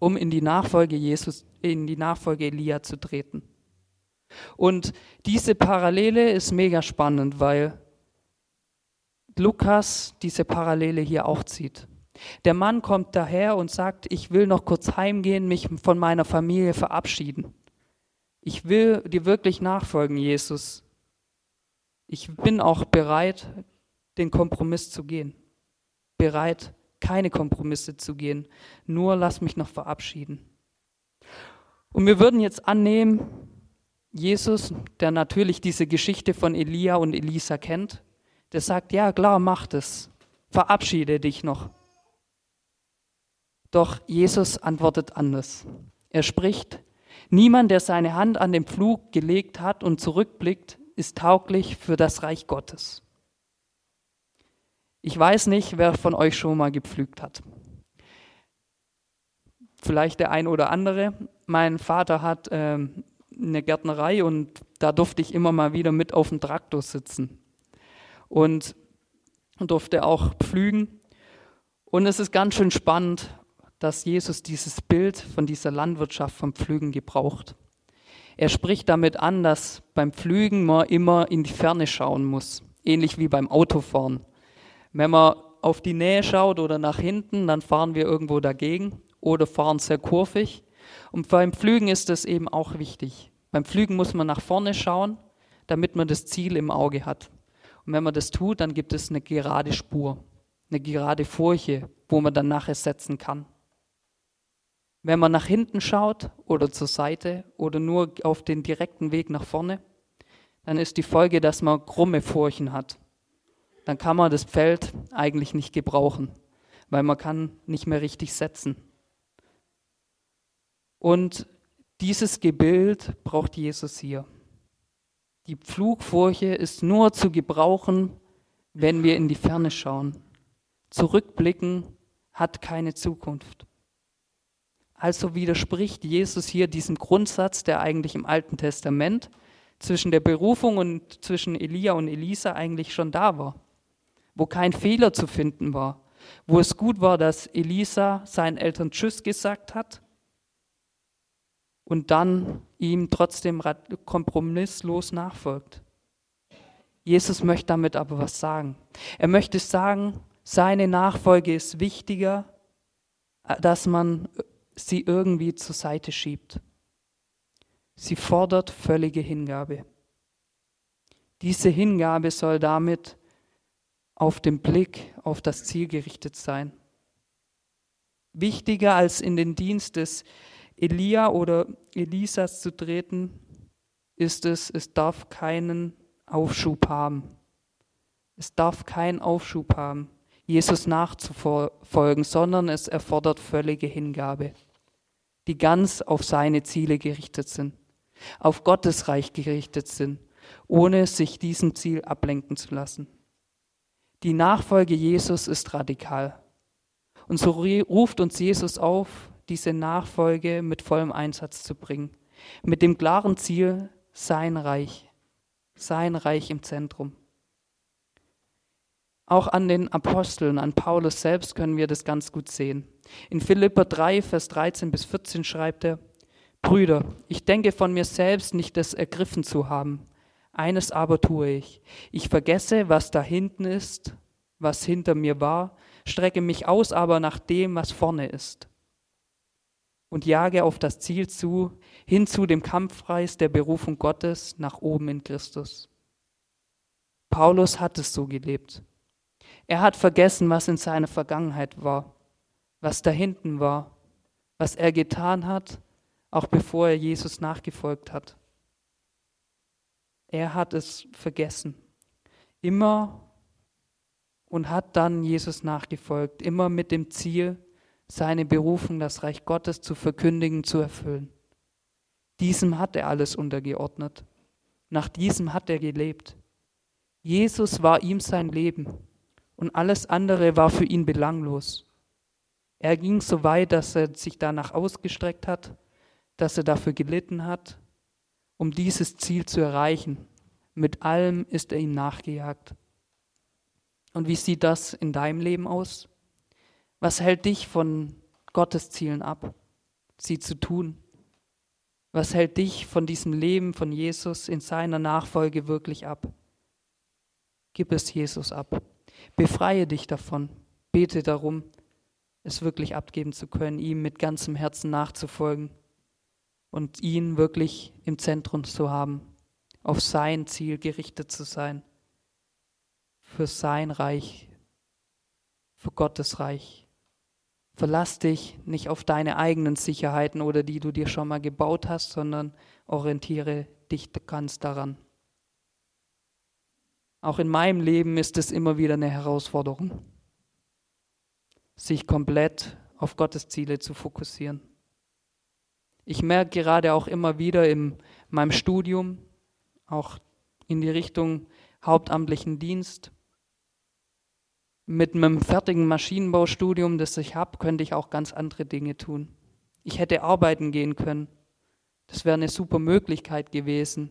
um 0.00 0.16
in 0.16 0.30
die 0.30 0.42
Nachfolge 0.42 0.96
Jesus, 0.96 1.46
in 1.62 1.86
die 1.86 1.96
Nachfolge 1.96 2.46
Elia 2.46 2.82
zu 2.82 2.98
treten. 2.98 3.42
Und 4.56 4.92
diese 5.26 5.54
Parallele 5.54 6.30
ist 6.30 6.52
mega 6.52 6.82
spannend, 6.82 7.40
weil 7.40 7.78
Lukas 9.38 10.14
diese 10.22 10.44
Parallele 10.44 11.00
hier 11.00 11.26
auch 11.26 11.44
zieht. 11.44 11.88
Der 12.44 12.54
Mann 12.54 12.82
kommt 12.82 13.16
daher 13.16 13.56
und 13.56 13.70
sagt, 13.70 14.12
ich 14.12 14.30
will 14.30 14.46
noch 14.46 14.64
kurz 14.64 14.96
heimgehen, 14.96 15.48
mich 15.48 15.68
von 15.82 15.98
meiner 15.98 16.24
Familie 16.24 16.74
verabschieden. 16.74 17.54
Ich 18.42 18.68
will 18.68 19.02
dir 19.02 19.24
wirklich 19.24 19.60
nachfolgen, 19.60 20.16
Jesus. 20.16 20.82
Ich 22.06 22.34
bin 22.36 22.60
auch 22.60 22.84
bereit, 22.84 23.46
den 24.18 24.30
Kompromiss 24.30 24.90
zu 24.90 25.04
gehen. 25.04 25.34
Bereit, 26.18 26.74
keine 27.00 27.30
Kompromisse 27.30 27.96
zu 27.96 28.14
gehen. 28.14 28.46
Nur 28.86 29.16
lass 29.16 29.40
mich 29.40 29.56
noch 29.56 29.68
verabschieden. 29.68 30.44
Und 31.92 32.06
wir 32.06 32.18
würden 32.18 32.40
jetzt 32.40 32.66
annehmen, 32.66 33.20
Jesus, 34.12 34.74
der 34.98 35.10
natürlich 35.10 35.60
diese 35.60 35.86
Geschichte 35.86 36.34
von 36.34 36.54
Elia 36.54 36.96
und 36.96 37.14
Elisa 37.14 37.58
kennt, 37.58 38.02
der 38.52 38.60
sagt, 38.60 38.92
ja 38.92 39.12
klar, 39.12 39.38
mach 39.38 39.66
das. 39.66 40.10
Verabschiede 40.48 41.20
dich 41.20 41.44
noch. 41.44 41.70
Doch 43.70 44.00
Jesus 44.08 44.58
antwortet 44.58 45.16
anders. 45.16 45.64
Er 46.08 46.24
spricht, 46.24 46.80
niemand, 47.28 47.70
der 47.70 47.78
seine 47.78 48.14
Hand 48.14 48.36
an 48.38 48.50
den 48.50 48.64
Pflug 48.64 49.12
gelegt 49.12 49.60
hat 49.60 49.84
und 49.84 50.00
zurückblickt, 50.00 50.78
ist 50.96 51.18
tauglich 51.18 51.76
für 51.76 51.96
das 51.96 52.24
Reich 52.24 52.48
Gottes. 52.48 53.02
Ich 55.02 55.16
weiß 55.16 55.46
nicht, 55.46 55.78
wer 55.78 55.94
von 55.94 56.14
euch 56.14 56.36
schon 56.36 56.58
mal 56.58 56.72
gepflügt 56.72 57.22
hat. 57.22 57.42
Vielleicht 59.76 60.20
der 60.20 60.30
ein 60.30 60.46
oder 60.46 60.70
andere. 60.70 61.14
Mein 61.46 61.78
Vater 61.78 62.20
hat 62.20 62.48
ähm, 62.50 63.04
eine 63.36 63.62
Gärtnerei 63.62 64.24
und 64.24 64.60
da 64.78 64.92
durfte 64.92 65.22
ich 65.22 65.34
immer 65.34 65.52
mal 65.52 65.72
wieder 65.72 65.92
mit 65.92 66.14
auf 66.14 66.30
dem 66.30 66.40
Traktor 66.40 66.82
sitzen 66.82 67.38
und 68.28 68.74
durfte 69.58 70.04
auch 70.04 70.34
pflügen. 70.34 71.00
Und 71.84 72.06
es 72.06 72.20
ist 72.20 72.32
ganz 72.32 72.54
schön 72.54 72.70
spannend, 72.70 73.34
dass 73.78 74.04
Jesus 74.04 74.42
dieses 74.42 74.80
Bild 74.80 75.18
von 75.18 75.46
dieser 75.46 75.70
Landwirtschaft 75.70 76.36
vom 76.36 76.52
Pflügen 76.52 76.92
gebraucht. 76.92 77.56
Er 78.36 78.48
spricht 78.48 78.88
damit 78.88 79.18
an, 79.18 79.42
dass 79.42 79.82
beim 79.94 80.12
Pflügen 80.12 80.64
man 80.64 80.86
immer 80.86 81.30
in 81.30 81.42
die 81.42 81.52
Ferne 81.52 81.86
schauen 81.86 82.24
muss, 82.24 82.62
ähnlich 82.84 83.18
wie 83.18 83.28
beim 83.28 83.50
Autofahren. 83.50 84.20
Wenn 84.92 85.10
man 85.10 85.34
auf 85.62 85.80
die 85.80 85.92
Nähe 85.92 86.22
schaut 86.22 86.58
oder 86.58 86.78
nach 86.78 86.98
hinten, 86.98 87.46
dann 87.46 87.60
fahren 87.60 87.94
wir 87.94 88.04
irgendwo 88.04 88.40
dagegen 88.40 89.02
oder 89.20 89.46
fahren 89.46 89.78
sehr 89.78 89.98
kurvig. 89.98 90.62
Und 91.12 91.28
beim 91.28 91.52
Pflügen 91.52 91.88
ist 91.88 92.08
das 92.08 92.24
eben 92.24 92.48
auch 92.48 92.78
wichtig. 92.78 93.32
Beim 93.50 93.64
Pflügen 93.64 93.96
muss 93.96 94.14
man 94.14 94.26
nach 94.26 94.40
vorne 94.40 94.74
schauen, 94.74 95.18
damit 95.66 95.96
man 95.96 96.08
das 96.08 96.26
Ziel 96.26 96.56
im 96.56 96.70
Auge 96.70 97.04
hat. 97.04 97.30
Und 97.86 97.92
wenn 97.92 98.04
man 98.04 98.14
das 98.14 98.30
tut, 98.30 98.60
dann 98.60 98.74
gibt 98.74 98.92
es 98.92 99.10
eine 99.10 99.20
gerade 99.20 99.72
Spur, 99.72 100.22
eine 100.70 100.80
gerade 100.80 101.24
Furche, 101.24 101.88
wo 102.08 102.20
man 102.20 102.34
dann 102.34 102.48
nachher 102.48 102.74
setzen 102.74 103.18
kann. 103.18 103.46
Wenn 105.02 105.18
man 105.18 105.32
nach 105.32 105.46
hinten 105.46 105.80
schaut 105.80 106.30
oder 106.44 106.70
zur 106.70 106.86
Seite 106.86 107.44
oder 107.56 107.80
nur 107.80 108.12
auf 108.22 108.44
den 108.44 108.62
direkten 108.62 109.12
Weg 109.12 109.30
nach 109.30 109.44
vorne, 109.44 109.82
dann 110.64 110.76
ist 110.76 110.98
die 110.98 111.02
Folge, 111.02 111.40
dass 111.40 111.62
man 111.62 111.86
krumme 111.86 112.20
Furchen 112.20 112.72
hat. 112.72 112.98
Dann 113.86 113.96
kann 113.96 114.16
man 114.16 114.30
das 114.30 114.44
Feld 114.44 114.92
eigentlich 115.10 115.54
nicht 115.54 115.72
gebrauchen, 115.72 116.30
weil 116.90 117.02
man 117.02 117.16
kann 117.16 117.50
nicht 117.66 117.86
mehr 117.86 118.02
richtig 118.02 118.34
setzen. 118.34 118.76
Und 121.00 121.48
dieses 122.02 122.40
Gebild 122.40 123.24
braucht 123.24 123.56
Jesus 123.56 123.98
hier. 123.98 124.26
Die 125.46 125.56
Pflugfurche 125.56 126.54
ist 126.54 126.82
nur 126.82 127.12
zu 127.12 127.32
gebrauchen, 127.32 128.12
wenn 128.74 129.02
wir 129.02 129.16
in 129.16 129.26
die 129.26 129.34
Ferne 129.34 129.70
schauen. 129.70 130.22
Zurückblicken 130.90 131.84
hat 132.32 132.60
keine 132.62 132.94
Zukunft. 132.94 133.66
Also 134.94 135.34
widerspricht 135.34 136.04
Jesus 136.04 136.46
hier 136.46 136.68
diesem 136.68 136.96
Grundsatz, 136.96 137.64
der 137.64 137.80
eigentlich 137.80 138.14
im 138.14 138.26
Alten 138.26 138.58
Testament 138.58 139.30
zwischen 139.78 140.10
der 140.10 140.20
Berufung 140.20 140.76
und 140.76 141.24
zwischen 141.24 141.58
Elia 141.58 141.94
und 141.94 142.08
Elisa 142.08 142.52
eigentlich 142.52 142.92
schon 142.92 143.10
da 143.10 143.38
war, 143.38 143.54
wo 144.34 144.44
kein 144.44 144.74
Fehler 144.74 145.14
zu 145.14 145.26
finden 145.26 145.72
war, 145.72 146.02
wo 146.46 146.60
es 146.60 146.76
gut 146.76 147.00
war, 147.00 147.16
dass 147.16 147.46
Elisa 147.46 148.20
seinen 148.26 148.58
Eltern 148.58 148.90
Tschüss 148.90 149.22
gesagt 149.22 149.74
hat 149.74 150.02
und 151.90 152.12
dann 152.12 152.62
ihm 152.78 153.10
trotzdem 153.10 153.60
kompromisslos 154.04 155.10
nachfolgt. 155.10 155.82
Jesus 157.02 157.42
möchte 157.42 157.66
damit 157.66 157.96
aber 157.96 158.16
was 158.18 158.38
sagen. 158.38 158.76
Er 159.18 159.26
möchte 159.26 159.58
sagen, 159.58 160.20
seine 160.44 160.86
Nachfolge 160.86 161.52
ist 161.52 161.80
wichtiger, 161.80 162.44
dass 163.60 163.88
man 163.88 164.28
sie 164.76 165.00
irgendwie 165.00 165.52
zur 165.56 165.74
Seite 165.74 166.12
schiebt. 166.12 166.60
Sie 167.96 168.14
fordert 168.14 168.70
völlige 168.70 169.20
Hingabe. 169.20 169.84
Diese 171.42 171.70
Hingabe 171.70 172.30
soll 172.30 172.60
damit 172.60 173.16
auf 174.14 174.38
den 174.38 174.60
Blick 174.60 175.12
auf 175.24 175.42
das 175.42 175.64
Ziel 175.64 175.88
gerichtet 175.88 176.36
sein. 176.36 176.70
Wichtiger 178.32 178.94
als 178.94 179.20
in 179.20 179.34
den 179.34 179.56
Dienst 179.56 179.96
des 179.96 180.22
Elia 180.80 181.28
oder 181.28 181.66
Elisas 181.94 182.60
zu 182.60 182.74
treten, 182.74 183.38
ist 184.16 184.46
es, 184.46 184.70
es 184.70 184.92
darf 184.92 185.28
keinen 185.28 185.94
Aufschub 186.26 186.88
haben. 186.88 187.24
Es 188.36 188.54
darf 188.54 188.86
keinen 188.86 189.20
Aufschub 189.20 189.76
haben. 189.76 190.08
Jesus 190.46 190.86
nachzufolgen, 190.86 192.24
sondern 192.24 192.68
es 192.68 192.88
erfordert 192.88 193.38
völlige 193.38 193.86
Hingabe, 193.86 194.52
die 195.46 195.56
ganz 195.56 196.02
auf 196.02 196.24
seine 196.24 196.62
Ziele 196.62 196.98
gerichtet 196.98 197.48
sind, 197.48 197.74
auf 198.38 198.64
Gottes 198.64 199.06
Reich 199.06 199.32
gerichtet 199.32 199.86
sind, 199.86 200.18
ohne 200.66 201.06
sich 201.06 201.38
diesem 201.38 201.74
Ziel 201.74 202.02
ablenken 202.02 202.56
zu 202.56 202.74
lassen. 202.74 203.06
Die 204.22 204.32
Nachfolge 204.32 204.94
Jesus 204.94 205.46
ist 205.46 205.72
radikal. 205.72 206.42
Und 207.28 207.38
so 207.38 207.52
ruft 207.52 208.20
uns 208.20 208.38
Jesus 208.38 208.76
auf, 208.76 209.29
diese 209.50 209.74
Nachfolge 209.74 210.62
mit 210.62 210.80
vollem 210.80 211.12
Einsatz 211.12 211.62
zu 211.62 211.74
bringen, 211.74 212.10
mit 212.62 212.80
dem 212.80 212.96
klaren 212.96 213.36
Ziel, 213.36 213.90
sein 214.12 214.56
Reich, 214.56 215.10
sein 215.74 216.16
Reich 216.16 216.50
im 216.50 216.62
Zentrum. 216.62 217.12
Auch 219.26 219.46
an 219.48 219.68
den 219.68 219.92
Aposteln, 219.92 220.58
an 220.58 220.72
Paulus 220.72 221.20
selbst 221.20 221.54
können 221.54 221.76
wir 221.76 221.86
das 221.86 222.04
ganz 222.04 222.32
gut 222.32 222.48
sehen. 222.48 222.88
In 223.28 223.40
Philipper 223.40 223.84
3, 223.84 224.22
Vers 224.22 224.48
13 224.48 224.90
bis 224.90 225.04
14 225.04 225.44
schreibt 225.44 225.84
er, 225.84 225.98
Brüder, 226.62 227.04
ich 227.28 227.44
denke 227.44 227.72
von 227.72 227.92
mir 227.92 228.04
selbst 228.04 228.54
nicht 228.54 228.76
das 228.76 228.94
ergriffen 228.94 229.44
zu 229.44 229.68
haben. 229.68 230.06
Eines 230.52 230.90
aber 230.90 231.20
tue 231.20 231.48
ich. 231.48 231.80
Ich 232.10 232.28
vergesse, 232.28 232.88
was 232.88 233.10
da 233.10 233.22
hinten 233.22 233.64
ist, 233.64 234.14
was 234.58 234.84
hinter 234.84 235.14
mir 235.14 235.40
war, 235.40 235.76
strecke 236.06 236.40
mich 236.40 236.68
aus 236.68 236.92
aber 236.92 237.20
nach 237.20 237.38
dem, 237.38 237.74
was 237.74 237.92
vorne 237.92 238.26
ist. 238.26 238.68
Und 240.10 240.26
jage 240.26 240.64
auf 240.64 240.78
das 240.78 240.98
Ziel 240.98 241.28
zu, 241.28 241.78
hin 242.04 242.26
zu 242.26 242.44
dem 242.44 242.62
Kampfpreis 242.62 243.38
der 243.38 243.48
Berufung 243.48 243.96
Gottes 243.96 244.58
nach 244.58 244.82
oben 244.82 245.08
in 245.08 245.24
Christus. 245.24 245.88
Paulus 247.30 247.80
hat 247.80 247.96
es 247.96 248.12
so 248.12 248.26
gelebt. 248.26 248.82
Er 249.66 249.80
hat 249.80 249.96
vergessen, 249.96 250.50
was 250.50 250.68
in 250.68 250.76
seiner 250.76 251.06
Vergangenheit 251.06 251.82
war, 251.82 252.16
was 252.80 253.02
da 253.02 253.10
hinten 253.10 253.60
war, 253.60 253.96
was 254.58 254.74
er 254.74 254.92
getan 254.92 255.46
hat, 255.46 255.80
auch 256.30 256.46
bevor 256.46 256.88
er 256.88 256.96
Jesus 256.96 257.40
nachgefolgt 257.40 258.12
hat. 258.12 258.36
Er 260.26 260.54
hat 260.54 260.74
es 260.74 261.06
vergessen. 261.12 261.74
Immer 262.60 263.20
und 264.46 264.68
hat 264.68 264.96
dann 264.96 265.22
Jesus 265.22 265.62
nachgefolgt, 265.62 266.42
immer 266.42 266.68
mit 266.68 266.90
dem 266.90 267.10
Ziel, 267.10 267.56
seine 268.10 268.44
Berufung, 268.44 268.98
das 268.98 269.22
Reich 269.22 269.44
Gottes 269.44 269.80
zu 269.80 269.94
verkündigen, 269.94 270.64
zu 270.64 270.78
erfüllen. 270.78 271.30
Diesem 272.40 272.78
hat 272.78 272.96
er 272.96 273.06
alles 273.06 273.36
untergeordnet. 273.36 274.24
Nach 274.88 275.08
diesem 275.08 275.52
hat 275.52 275.70
er 275.70 275.78
gelebt. 275.78 276.36
Jesus 277.22 277.82
war 277.82 278.02
ihm 278.02 278.18
sein 278.18 278.48
Leben 278.48 278.86
und 279.54 279.74
alles 279.76 280.06
andere 280.06 280.56
war 280.56 280.70
für 280.70 280.84
ihn 280.84 281.06
belanglos. 281.06 281.86
Er 282.78 282.96
ging 282.96 283.20
so 283.20 283.44
weit, 283.44 283.72
dass 283.72 283.94
er 283.94 284.14
sich 284.14 284.38
danach 284.38 284.72
ausgestreckt 284.72 285.46
hat, 285.46 285.76
dass 286.36 286.56
er 286.56 286.64
dafür 286.64 286.94
gelitten 286.94 287.44
hat, 287.44 287.78
um 288.56 288.70
dieses 288.70 289.18
Ziel 289.18 289.44
zu 289.44 289.60
erreichen. 289.60 290.16
Mit 290.74 291.02
allem 291.02 291.46
ist 291.50 291.72
er 291.72 291.78
ihm 291.78 291.92
nachgejagt. 291.92 292.74
Und 294.14 294.26
wie 294.26 294.36
sieht 294.36 294.64
das 294.64 294.94
in 294.94 295.12
deinem 295.12 295.40
Leben 295.40 295.68
aus? 295.68 296.08
Was 297.00 297.20
hält 297.20 297.46
dich 297.46 297.66
von 297.66 298.14
Gottes 298.52 298.90
Zielen 298.90 299.22
ab, 299.22 299.54
sie 300.18 300.38
zu 300.38 300.54
tun? 300.54 300.98
Was 302.12 302.34
hält 302.34 302.56
dich 302.56 302.86
von 302.86 303.06
diesem 303.06 303.32
Leben 303.32 303.72
von 303.72 303.92
Jesus 303.92 304.48
in 304.48 304.60
seiner 304.60 304.98
Nachfolge 304.98 305.66
wirklich 305.66 306.06
ab? 306.06 306.32
Gib 307.72 307.92
es 307.92 308.12
Jesus 308.12 308.52
ab. 308.52 308.82
Befreie 309.36 309.86
dich 309.86 310.06
davon. 310.06 310.50
Bete 310.92 311.22
darum, 311.22 311.64
es 312.42 312.62
wirklich 312.62 312.96
abgeben 312.96 313.32
zu 313.32 313.46
können, 313.46 313.78
ihm 313.78 314.02
mit 314.02 314.18
ganzem 314.18 314.56
Herzen 314.56 314.90
nachzufolgen 314.90 315.70
und 316.70 317.02
ihn 317.02 317.36
wirklich 317.36 317.92
im 318.04 318.18
Zentrum 318.18 318.64
zu 318.64 318.90
haben, 318.90 319.20
auf 319.82 320.00
sein 320.00 320.46
Ziel 320.46 320.78
gerichtet 320.78 321.30
zu 321.30 321.44
sein, 321.44 321.82
für 323.20 323.46
sein 323.46 323.90
Reich, 323.90 324.48
für 325.76 325.90
Gottes 325.90 326.40
Reich. 326.40 326.79
Verlass 327.74 328.18
dich 328.18 328.58
nicht 328.64 328.88
auf 328.88 329.04
deine 329.04 329.36
eigenen 329.36 329.76
Sicherheiten 329.76 330.42
oder 330.42 330.62
die 330.62 330.80
du 330.80 330.92
dir 330.92 331.06
schon 331.06 331.28
mal 331.28 331.40
gebaut 331.40 331.88
hast, 331.88 332.10
sondern 332.10 332.52
orientiere 332.86 333.66
dich 333.90 334.12
ganz 334.26 334.58
daran. 334.58 334.98
Auch 337.22 337.38
in 337.38 337.48
meinem 337.48 337.80
Leben 337.80 338.16
ist 338.16 338.38
es 338.38 338.50
immer 338.50 338.78
wieder 338.78 338.94
eine 338.94 339.10
Herausforderung, 339.10 340.02
sich 341.76 342.06
komplett 342.06 342.76
auf 342.96 343.16
Gottes 343.16 343.48
Ziele 343.48 343.78
zu 343.78 343.94
fokussieren. 343.94 344.60
Ich 346.04 346.22
merke 346.22 346.62
gerade 346.62 346.94
auch 346.94 347.06
immer 347.06 347.38
wieder 347.38 347.68
in 347.68 347.98
meinem 348.28 348.52
Studium, 348.52 349.18
auch 349.86 350.18
in 350.66 350.80
die 350.80 350.90
Richtung 350.90 351.46
hauptamtlichen 351.84 352.58
Dienst, 352.58 353.12
mit 354.90 355.14
einem 355.14 355.40
fertigen 355.40 355.86
Maschinenbaustudium, 355.86 356.98
das 356.98 357.16
ich 357.16 357.36
habe, 357.36 357.58
könnte 357.58 357.84
ich 357.84 357.94
auch 357.94 358.10
ganz 358.10 358.32
andere 358.32 358.66
Dinge 358.66 358.96
tun. 358.96 359.28
Ich 359.84 360.00
hätte 360.00 360.22
arbeiten 360.22 360.72
gehen 360.72 360.96
können. 360.96 361.28
Das 362.08 362.24
wäre 362.24 362.34
eine 362.34 362.48
super 362.48 362.80
Möglichkeit 362.80 363.52
gewesen. 363.52 364.10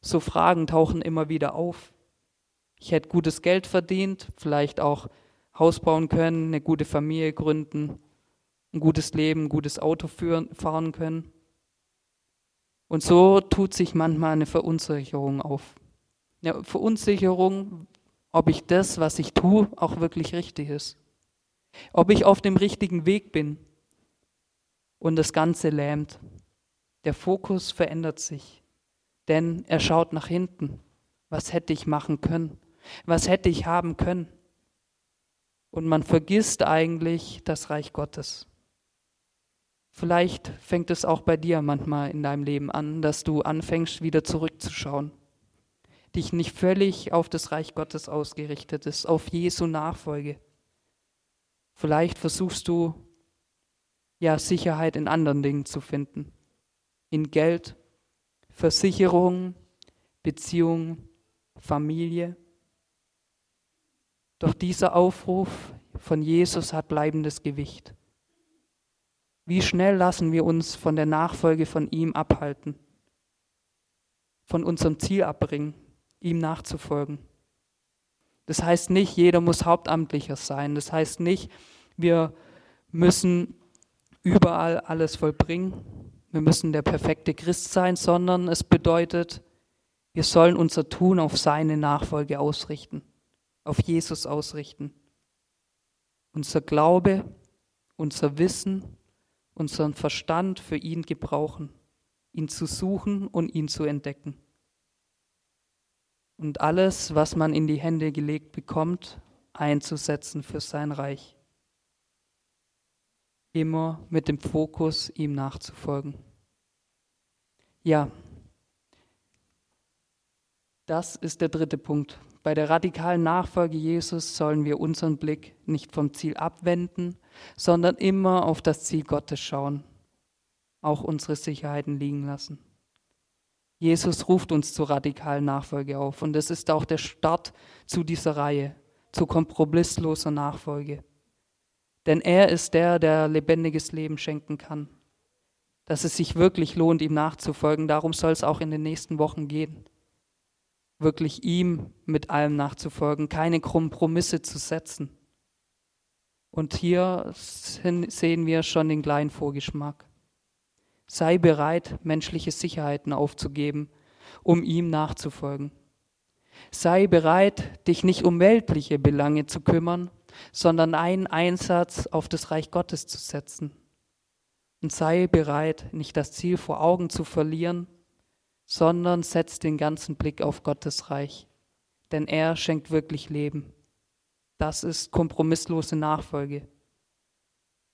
So 0.00 0.18
Fragen 0.18 0.66
tauchen 0.66 1.00
immer 1.00 1.28
wieder 1.28 1.54
auf. 1.54 1.92
Ich 2.80 2.90
hätte 2.90 3.08
gutes 3.08 3.40
Geld 3.40 3.68
verdient, 3.68 4.32
vielleicht 4.36 4.80
auch 4.80 5.06
Haus 5.56 5.78
bauen 5.78 6.08
können, 6.08 6.48
eine 6.48 6.60
gute 6.60 6.84
Familie 6.84 7.32
gründen, 7.32 8.00
ein 8.74 8.80
gutes 8.80 9.14
Leben, 9.14 9.44
ein 9.44 9.48
gutes 9.48 9.78
Auto 9.78 10.08
führen, 10.08 10.52
fahren 10.52 10.90
können. 10.90 11.30
Und 12.88 13.04
so 13.04 13.40
tut 13.40 13.74
sich 13.74 13.94
manchmal 13.94 14.32
eine 14.32 14.46
Verunsicherung 14.46 15.40
auf. 15.40 15.76
Eine 16.42 16.64
Verunsicherung, 16.64 17.86
ob 18.36 18.50
ich 18.50 18.66
das, 18.66 18.98
was 18.98 19.18
ich 19.18 19.32
tue, 19.32 19.66
auch 19.76 19.98
wirklich 19.98 20.34
richtig 20.34 20.68
ist. 20.68 20.98
Ob 21.94 22.10
ich 22.10 22.26
auf 22.26 22.42
dem 22.42 22.58
richtigen 22.58 23.06
Weg 23.06 23.32
bin. 23.32 23.56
Und 24.98 25.16
das 25.16 25.32
Ganze 25.32 25.70
lähmt. 25.70 26.20
Der 27.04 27.14
Fokus 27.14 27.70
verändert 27.70 28.18
sich, 28.18 28.62
denn 29.28 29.64
er 29.68 29.80
schaut 29.80 30.12
nach 30.12 30.26
hinten. 30.26 30.80
Was 31.30 31.54
hätte 31.54 31.72
ich 31.72 31.86
machen 31.86 32.20
können? 32.20 32.58
Was 33.06 33.26
hätte 33.26 33.48
ich 33.48 33.64
haben 33.64 33.96
können? 33.96 34.28
Und 35.70 35.86
man 35.86 36.02
vergisst 36.02 36.62
eigentlich 36.62 37.40
das 37.42 37.70
Reich 37.70 37.94
Gottes. 37.94 38.46
Vielleicht 39.92 40.48
fängt 40.60 40.90
es 40.90 41.06
auch 41.06 41.22
bei 41.22 41.38
dir 41.38 41.62
manchmal 41.62 42.10
in 42.10 42.22
deinem 42.22 42.44
Leben 42.44 42.70
an, 42.70 43.00
dass 43.00 43.24
du 43.24 43.40
anfängst, 43.40 44.02
wieder 44.02 44.24
zurückzuschauen. 44.24 45.10
Dich 46.16 46.32
nicht 46.32 46.56
völlig 46.56 47.12
auf 47.12 47.28
das 47.28 47.52
Reich 47.52 47.74
Gottes 47.74 48.08
ausgerichtet 48.08 48.86
ist, 48.86 49.04
auf 49.04 49.28
Jesu 49.28 49.66
Nachfolge. 49.66 50.40
Vielleicht 51.74 52.16
versuchst 52.16 52.68
du 52.68 52.94
ja 54.18 54.38
Sicherheit 54.38 54.96
in 54.96 55.08
anderen 55.08 55.42
Dingen 55.42 55.66
zu 55.66 55.82
finden. 55.82 56.32
In 57.10 57.30
Geld, 57.30 57.76
Versicherung, 58.48 59.54
Beziehung, 60.22 61.06
Familie. 61.58 62.34
Doch 64.38 64.54
dieser 64.54 64.96
Aufruf 64.96 65.74
von 65.98 66.22
Jesus 66.22 66.72
hat 66.72 66.88
bleibendes 66.88 67.42
Gewicht. 67.42 67.94
Wie 69.44 69.60
schnell 69.60 69.96
lassen 69.96 70.32
wir 70.32 70.46
uns 70.46 70.74
von 70.76 70.96
der 70.96 71.06
Nachfolge 71.06 71.66
von 71.66 71.90
ihm 71.90 72.14
abhalten, 72.14 72.74
von 74.44 74.64
unserem 74.64 74.98
Ziel 74.98 75.22
abbringen, 75.22 75.74
ihm 76.20 76.38
nachzufolgen. 76.38 77.18
Das 78.46 78.62
heißt 78.62 78.90
nicht, 78.90 79.16
jeder 79.16 79.40
muss 79.40 79.64
Hauptamtlicher 79.64 80.36
sein. 80.36 80.74
Das 80.74 80.92
heißt 80.92 81.20
nicht, 81.20 81.50
wir 81.96 82.32
müssen 82.92 83.54
überall 84.22 84.80
alles 84.80 85.16
vollbringen. 85.16 85.74
Wir 86.30 86.40
müssen 86.40 86.72
der 86.72 86.82
perfekte 86.82 87.34
Christ 87.34 87.72
sein, 87.72 87.96
sondern 87.96 88.48
es 88.48 88.62
bedeutet, 88.62 89.42
wir 90.12 90.22
sollen 90.22 90.56
unser 90.56 90.88
Tun 90.88 91.18
auf 91.18 91.36
seine 91.36 91.76
Nachfolge 91.76 92.38
ausrichten 92.38 93.02
auf 93.66 93.82
Jesus 93.82 94.26
ausrichten. 94.26 94.94
Unser 96.32 96.60
Glaube, 96.60 97.24
unser 97.96 98.38
Wissen, 98.38 98.96
unseren 99.54 99.94
Verstand 99.94 100.60
für 100.60 100.76
ihn 100.76 101.02
gebrauchen, 101.02 101.72
ihn 102.32 102.48
zu 102.48 102.66
suchen 102.66 103.26
und 103.26 103.54
ihn 103.54 103.68
zu 103.68 103.84
entdecken. 103.84 104.36
Und 106.36 106.60
alles, 106.60 107.14
was 107.14 107.34
man 107.36 107.54
in 107.54 107.66
die 107.66 107.80
Hände 107.80 108.12
gelegt 108.12 108.52
bekommt, 108.52 109.20
einzusetzen 109.52 110.42
für 110.42 110.60
sein 110.60 110.92
Reich. 110.92 111.36
Immer 113.52 114.04
mit 114.10 114.28
dem 114.28 114.38
Fokus, 114.38 115.10
ihm 115.14 115.34
nachzufolgen. 115.34 116.14
Ja, 117.82 118.10
das 120.86 121.16
ist 121.16 121.40
der 121.40 121.48
dritte 121.48 121.78
Punkt. 121.78 122.18
Bei 122.44 122.54
der 122.54 122.70
radikalen 122.70 123.24
Nachfolge 123.24 123.76
Jesus 123.76 124.36
sollen 124.36 124.64
wir 124.64 124.78
unseren 124.78 125.16
Blick 125.16 125.56
nicht 125.66 125.90
vom 125.90 126.14
Ziel 126.14 126.36
abwenden, 126.36 127.16
sondern 127.56 127.96
immer 127.96 128.44
auf 128.44 128.62
das 128.62 128.84
Ziel 128.84 129.02
Gottes 129.02 129.40
schauen, 129.40 129.82
auch 130.82 131.02
unsere 131.02 131.34
Sicherheiten 131.34 131.98
liegen 131.98 132.24
lassen. 132.24 132.58
Jesus 133.78 134.28
ruft 134.28 134.52
uns 134.52 134.72
zur 134.72 134.90
radikalen 134.90 135.44
Nachfolge 135.44 135.98
auf 135.98 136.22
und 136.22 136.34
es 136.34 136.50
ist 136.50 136.70
auch 136.70 136.84
der 136.84 136.98
Start 136.98 137.52
zu 137.86 138.04
dieser 138.04 138.36
Reihe, 138.36 138.74
zu 139.12 139.26
kompromissloser 139.26 140.30
Nachfolge. 140.30 141.04
Denn 142.06 142.20
er 142.20 142.48
ist 142.48 142.74
der, 142.74 142.98
der 142.98 143.28
lebendiges 143.28 143.92
Leben 143.92 144.16
schenken 144.16 144.58
kann. 144.58 144.88
Dass 145.84 146.04
es 146.04 146.16
sich 146.16 146.36
wirklich 146.36 146.74
lohnt, 146.74 147.02
ihm 147.02 147.14
nachzufolgen, 147.14 147.86
darum 147.86 148.12
soll 148.12 148.32
es 148.32 148.44
auch 148.44 148.60
in 148.60 148.70
den 148.70 148.82
nächsten 148.82 149.18
Wochen 149.18 149.48
gehen 149.48 149.84
wirklich 150.98 151.44
ihm 151.44 151.90
mit 152.04 152.30
allem 152.30 152.56
nachzufolgen, 152.56 153.28
keine 153.28 153.60
Kompromisse 153.60 154.42
zu 154.42 154.58
setzen. 154.58 155.10
Und 156.50 156.74
hier 156.74 157.32
sehen 157.34 158.46
wir 158.46 158.62
schon 158.62 158.88
den 158.88 159.02
kleinen 159.02 159.30
Vorgeschmack. 159.30 160.06
Sei 161.06 161.38
bereit, 161.38 161.98
menschliche 162.04 162.50
Sicherheiten 162.50 163.12
aufzugeben, 163.12 163.90
um 164.42 164.62
ihm 164.62 164.90
nachzufolgen. 164.90 165.70
Sei 166.70 167.06
bereit, 167.06 167.86
dich 167.86 168.02
nicht 168.02 168.24
um 168.24 168.40
weltliche 168.40 168.98
Belange 168.98 169.46
zu 169.46 169.60
kümmern, 169.60 170.10
sondern 170.52 170.94
einen 170.94 171.26
Einsatz 171.26 172.06
auf 172.06 172.28
das 172.28 172.50
Reich 172.50 172.70
Gottes 172.70 173.06
zu 173.06 173.18
setzen. 173.18 173.72
Und 174.82 174.92
sei 174.92 175.26
bereit, 175.26 175.92
nicht 175.92 176.16
das 176.16 176.32
Ziel 176.32 176.56
vor 176.56 176.80
Augen 176.82 177.08
zu 177.08 177.24
verlieren, 177.24 177.86
sondern 178.64 179.22
setzt 179.22 179.62
den 179.62 179.78
ganzen 179.78 180.16
Blick 180.16 180.42
auf 180.42 180.62
Gottes 180.62 181.10
Reich, 181.10 181.46
denn 182.10 182.26
er 182.26 182.56
schenkt 182.56 182.90
wirklich 182.90 183.30
Leben. 183.30 183.72
Das 184.58 184.84
ist 184.84 185.10
kompromisslose 185.12 185.96
Nachfolge. 185.96 186.66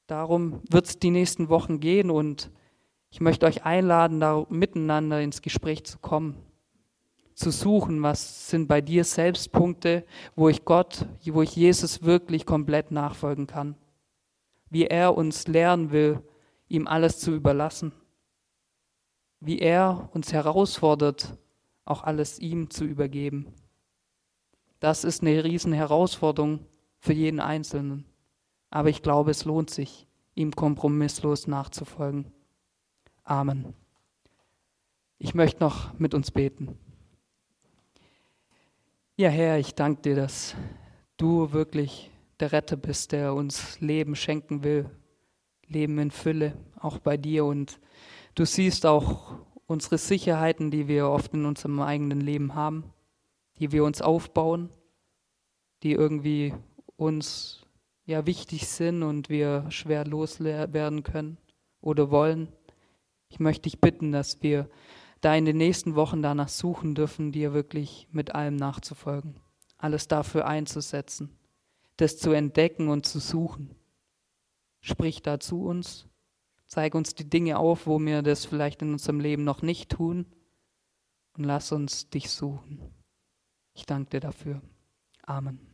Darum 0.06 0.62
wird 0.68 0.86
es 0.86 0.98
die 0.98 1.10
nächsten 1.10 1.48
Wochen 1.48 1.78
gehen 1.80 2.10
und 2.10 2.50
ich 3.12 3.20
möchte 3.20 3.44
euch 3.44 3.64
einladen, 3.64 4.20
da 4.20 4.46
miteinander 4.48 5.20
ins 5.20 5.42
Gespräch 5.42 5.84
zu 5.84 5.98
kommen, 5.98 6.34
zu 7.34 7.50
suchen, 7.50 8.02
was 8.02 8.48
sind 8.48 8.68
bei 8.68 8.80
dir 8.80 9.04
selbst 9.04 9.52
Punkte, 9.52 10.06
wo 10.34 10.48
ich 10.48 10.64
Gott, 10.64 11.06
wo 11.26 11.42
ich 11.42 11.54
Jesus 11.54 12.02
wirklich 12.02 12.46
komplett 12.46 12.90
nachfolgen 12.90 13.46
kann, 13.46 13.76
wie 14.70 14.86
er 14.86 15.14
uns 15.14 15.46
lernen 15.46 15.92
will, 15.92 16.22
ihm 16.68 16.86
alles 16.86 17.18
zu 17.18 17.34
überlassen, 17.34 17.92
wie 19.40 19.58
er 19.58 20.08
uns 20.14 20.32
herausfordert, 20.32 21.36
auch 21.84 22.04
alles 22.04 22.38
ihm 22.38 22.70
zu 22.70 22.84
übergeben. 22.84 23.52
Das 24.80 25.04
ist 25.04 25.20
eine 25.20 25.44
riesen 25.44 25.74
Herausforderung 25.74 26.60
für 26.98 27.12
jeden 27.12 27.40
Einzelnen. 27.40 28.06
Aber 28.70 28.88
ich 28.88 29.02
glaube, 29.02 29.32
es 29.32 29.44
lohnt 29.44 29.68
sich, 29.68 30.06
ihm 30.34 30.52
kompromisslos 30.52 31.46
nachzufolgen. 31.46 32.32
Amen. 33.24 33.74
Ich 35.18 35.34
möchte 35.34 35.60
noch 35.60 35.96
mit 35.98 36.14
uns 36.14 36.30
beten. 36.30 36.78
Ja, 39.16 39.28
Herr, 39.28 39.58
ich 39.58 39.74
danke 39.74 40.02
dir, 40.02 40.16
dass 40.16 40.56
du 41.16 41.52
wirklich 41.52 42.10
der 42.40 42.52
Retter 42.52 42.76
bist, 42.76 43.12
der 43.12 43.34
uns 43.34 43.80
Leben 43.80 44.16
schenken 44.16 44.64
will. 44.64 44.90
Leben 45.66 45.98
in 45.98 46.10
Fülle, 46.10 46.56
auch 46.78 46.98
bei 46.98 47.16
dir. 47.16 47.44
Und 47.44 47.78
du 48.34 48.44
siehst 48.44 48.84
auch 48.84 49.36
unsere 49.66 49.98
Sicherheiten, 49.98 50.70
die 50.70 50.88
wir 50.88 51.08
oft 51.08 51.32
in 51.34 51.46
unserem 51.46 51.80
eigenen 51.80 52.20
Leben 52.20 52.54
haben 52.54 52.92
die 53.62 53.70
wir 53.70 53.84
uns 53.84 54.02
aufbauen, 54.02 54.70
die 55.84 55.92
irgendwie 55.92 56.52
uns 56.96 57.64
ja 58.04 58.26
wichtig 58.26 58.66
sind 58.66 59.04
und 59.04 59.28
wir 59.28 59.70
schwer 59.70 60.04
loswerden 60.04 61.04
können 61.04 61.38
oder 61.80 62.10
wollen. 62.10 62.48
Ich 63.32 63.40
möchte 63.40 63.62
dich 63.62 63.80
bitten, 63.80 64.12
dass 64.12 64.42
wir 64.42 64.68
da 65.22 65.34
in 65.34 65.46
den 65.46 65.56
nächsten 65.56 65.94
Wochen 65.94 66.20
danach 66.20 66.50
suchen 66.50 66.94
dürfen, 66.94 67.32
dir 67.32 67.54
wirklich 67.54 68.06
mit 68.12 68.34
allem 68.34 68.56
nachzufolgen, 68.56 69.40
alles 69.78 70.06
dafür 70.06 70.46
einzusetzen, 70.46 71.38
das 71.96 72.18
zu 72.18 72.32
entdecken 72.32 72.88
und 72.88 73.06
zu 73.06 73.20
suchen. 73.20 73.74
Sprich 74.80 75.22
da 75.22 75.40
zu 75.40 75.64
uns, 75.64 76.06
zeig 76.66 76.94
uns 76.94 77.14
die 77.14 77.30
Dinge 77.30 77.58
auf, 77.58 77.86
wo 77.86 77.98
wir 77.98 78.20
das 78.20 78.44
vielleicht 78.44 78.82
in 78.82 78.92
unserem 78.92 79.18
Leben 79.18 79.44
noch 79.44 79.62
nicht 79.62 79.88
tun 79.88 80.26
und 81.34 81.44
lass 81.44 81.72
uns 81.72 82.10
dich 82.10 82.28
suchen. 82.28 82.82
Ich 83.72 83.86
danke 83.86 84.10
dir 84.10 84.20
dafür. 84.20 84.60
Amen. 85.22 85.71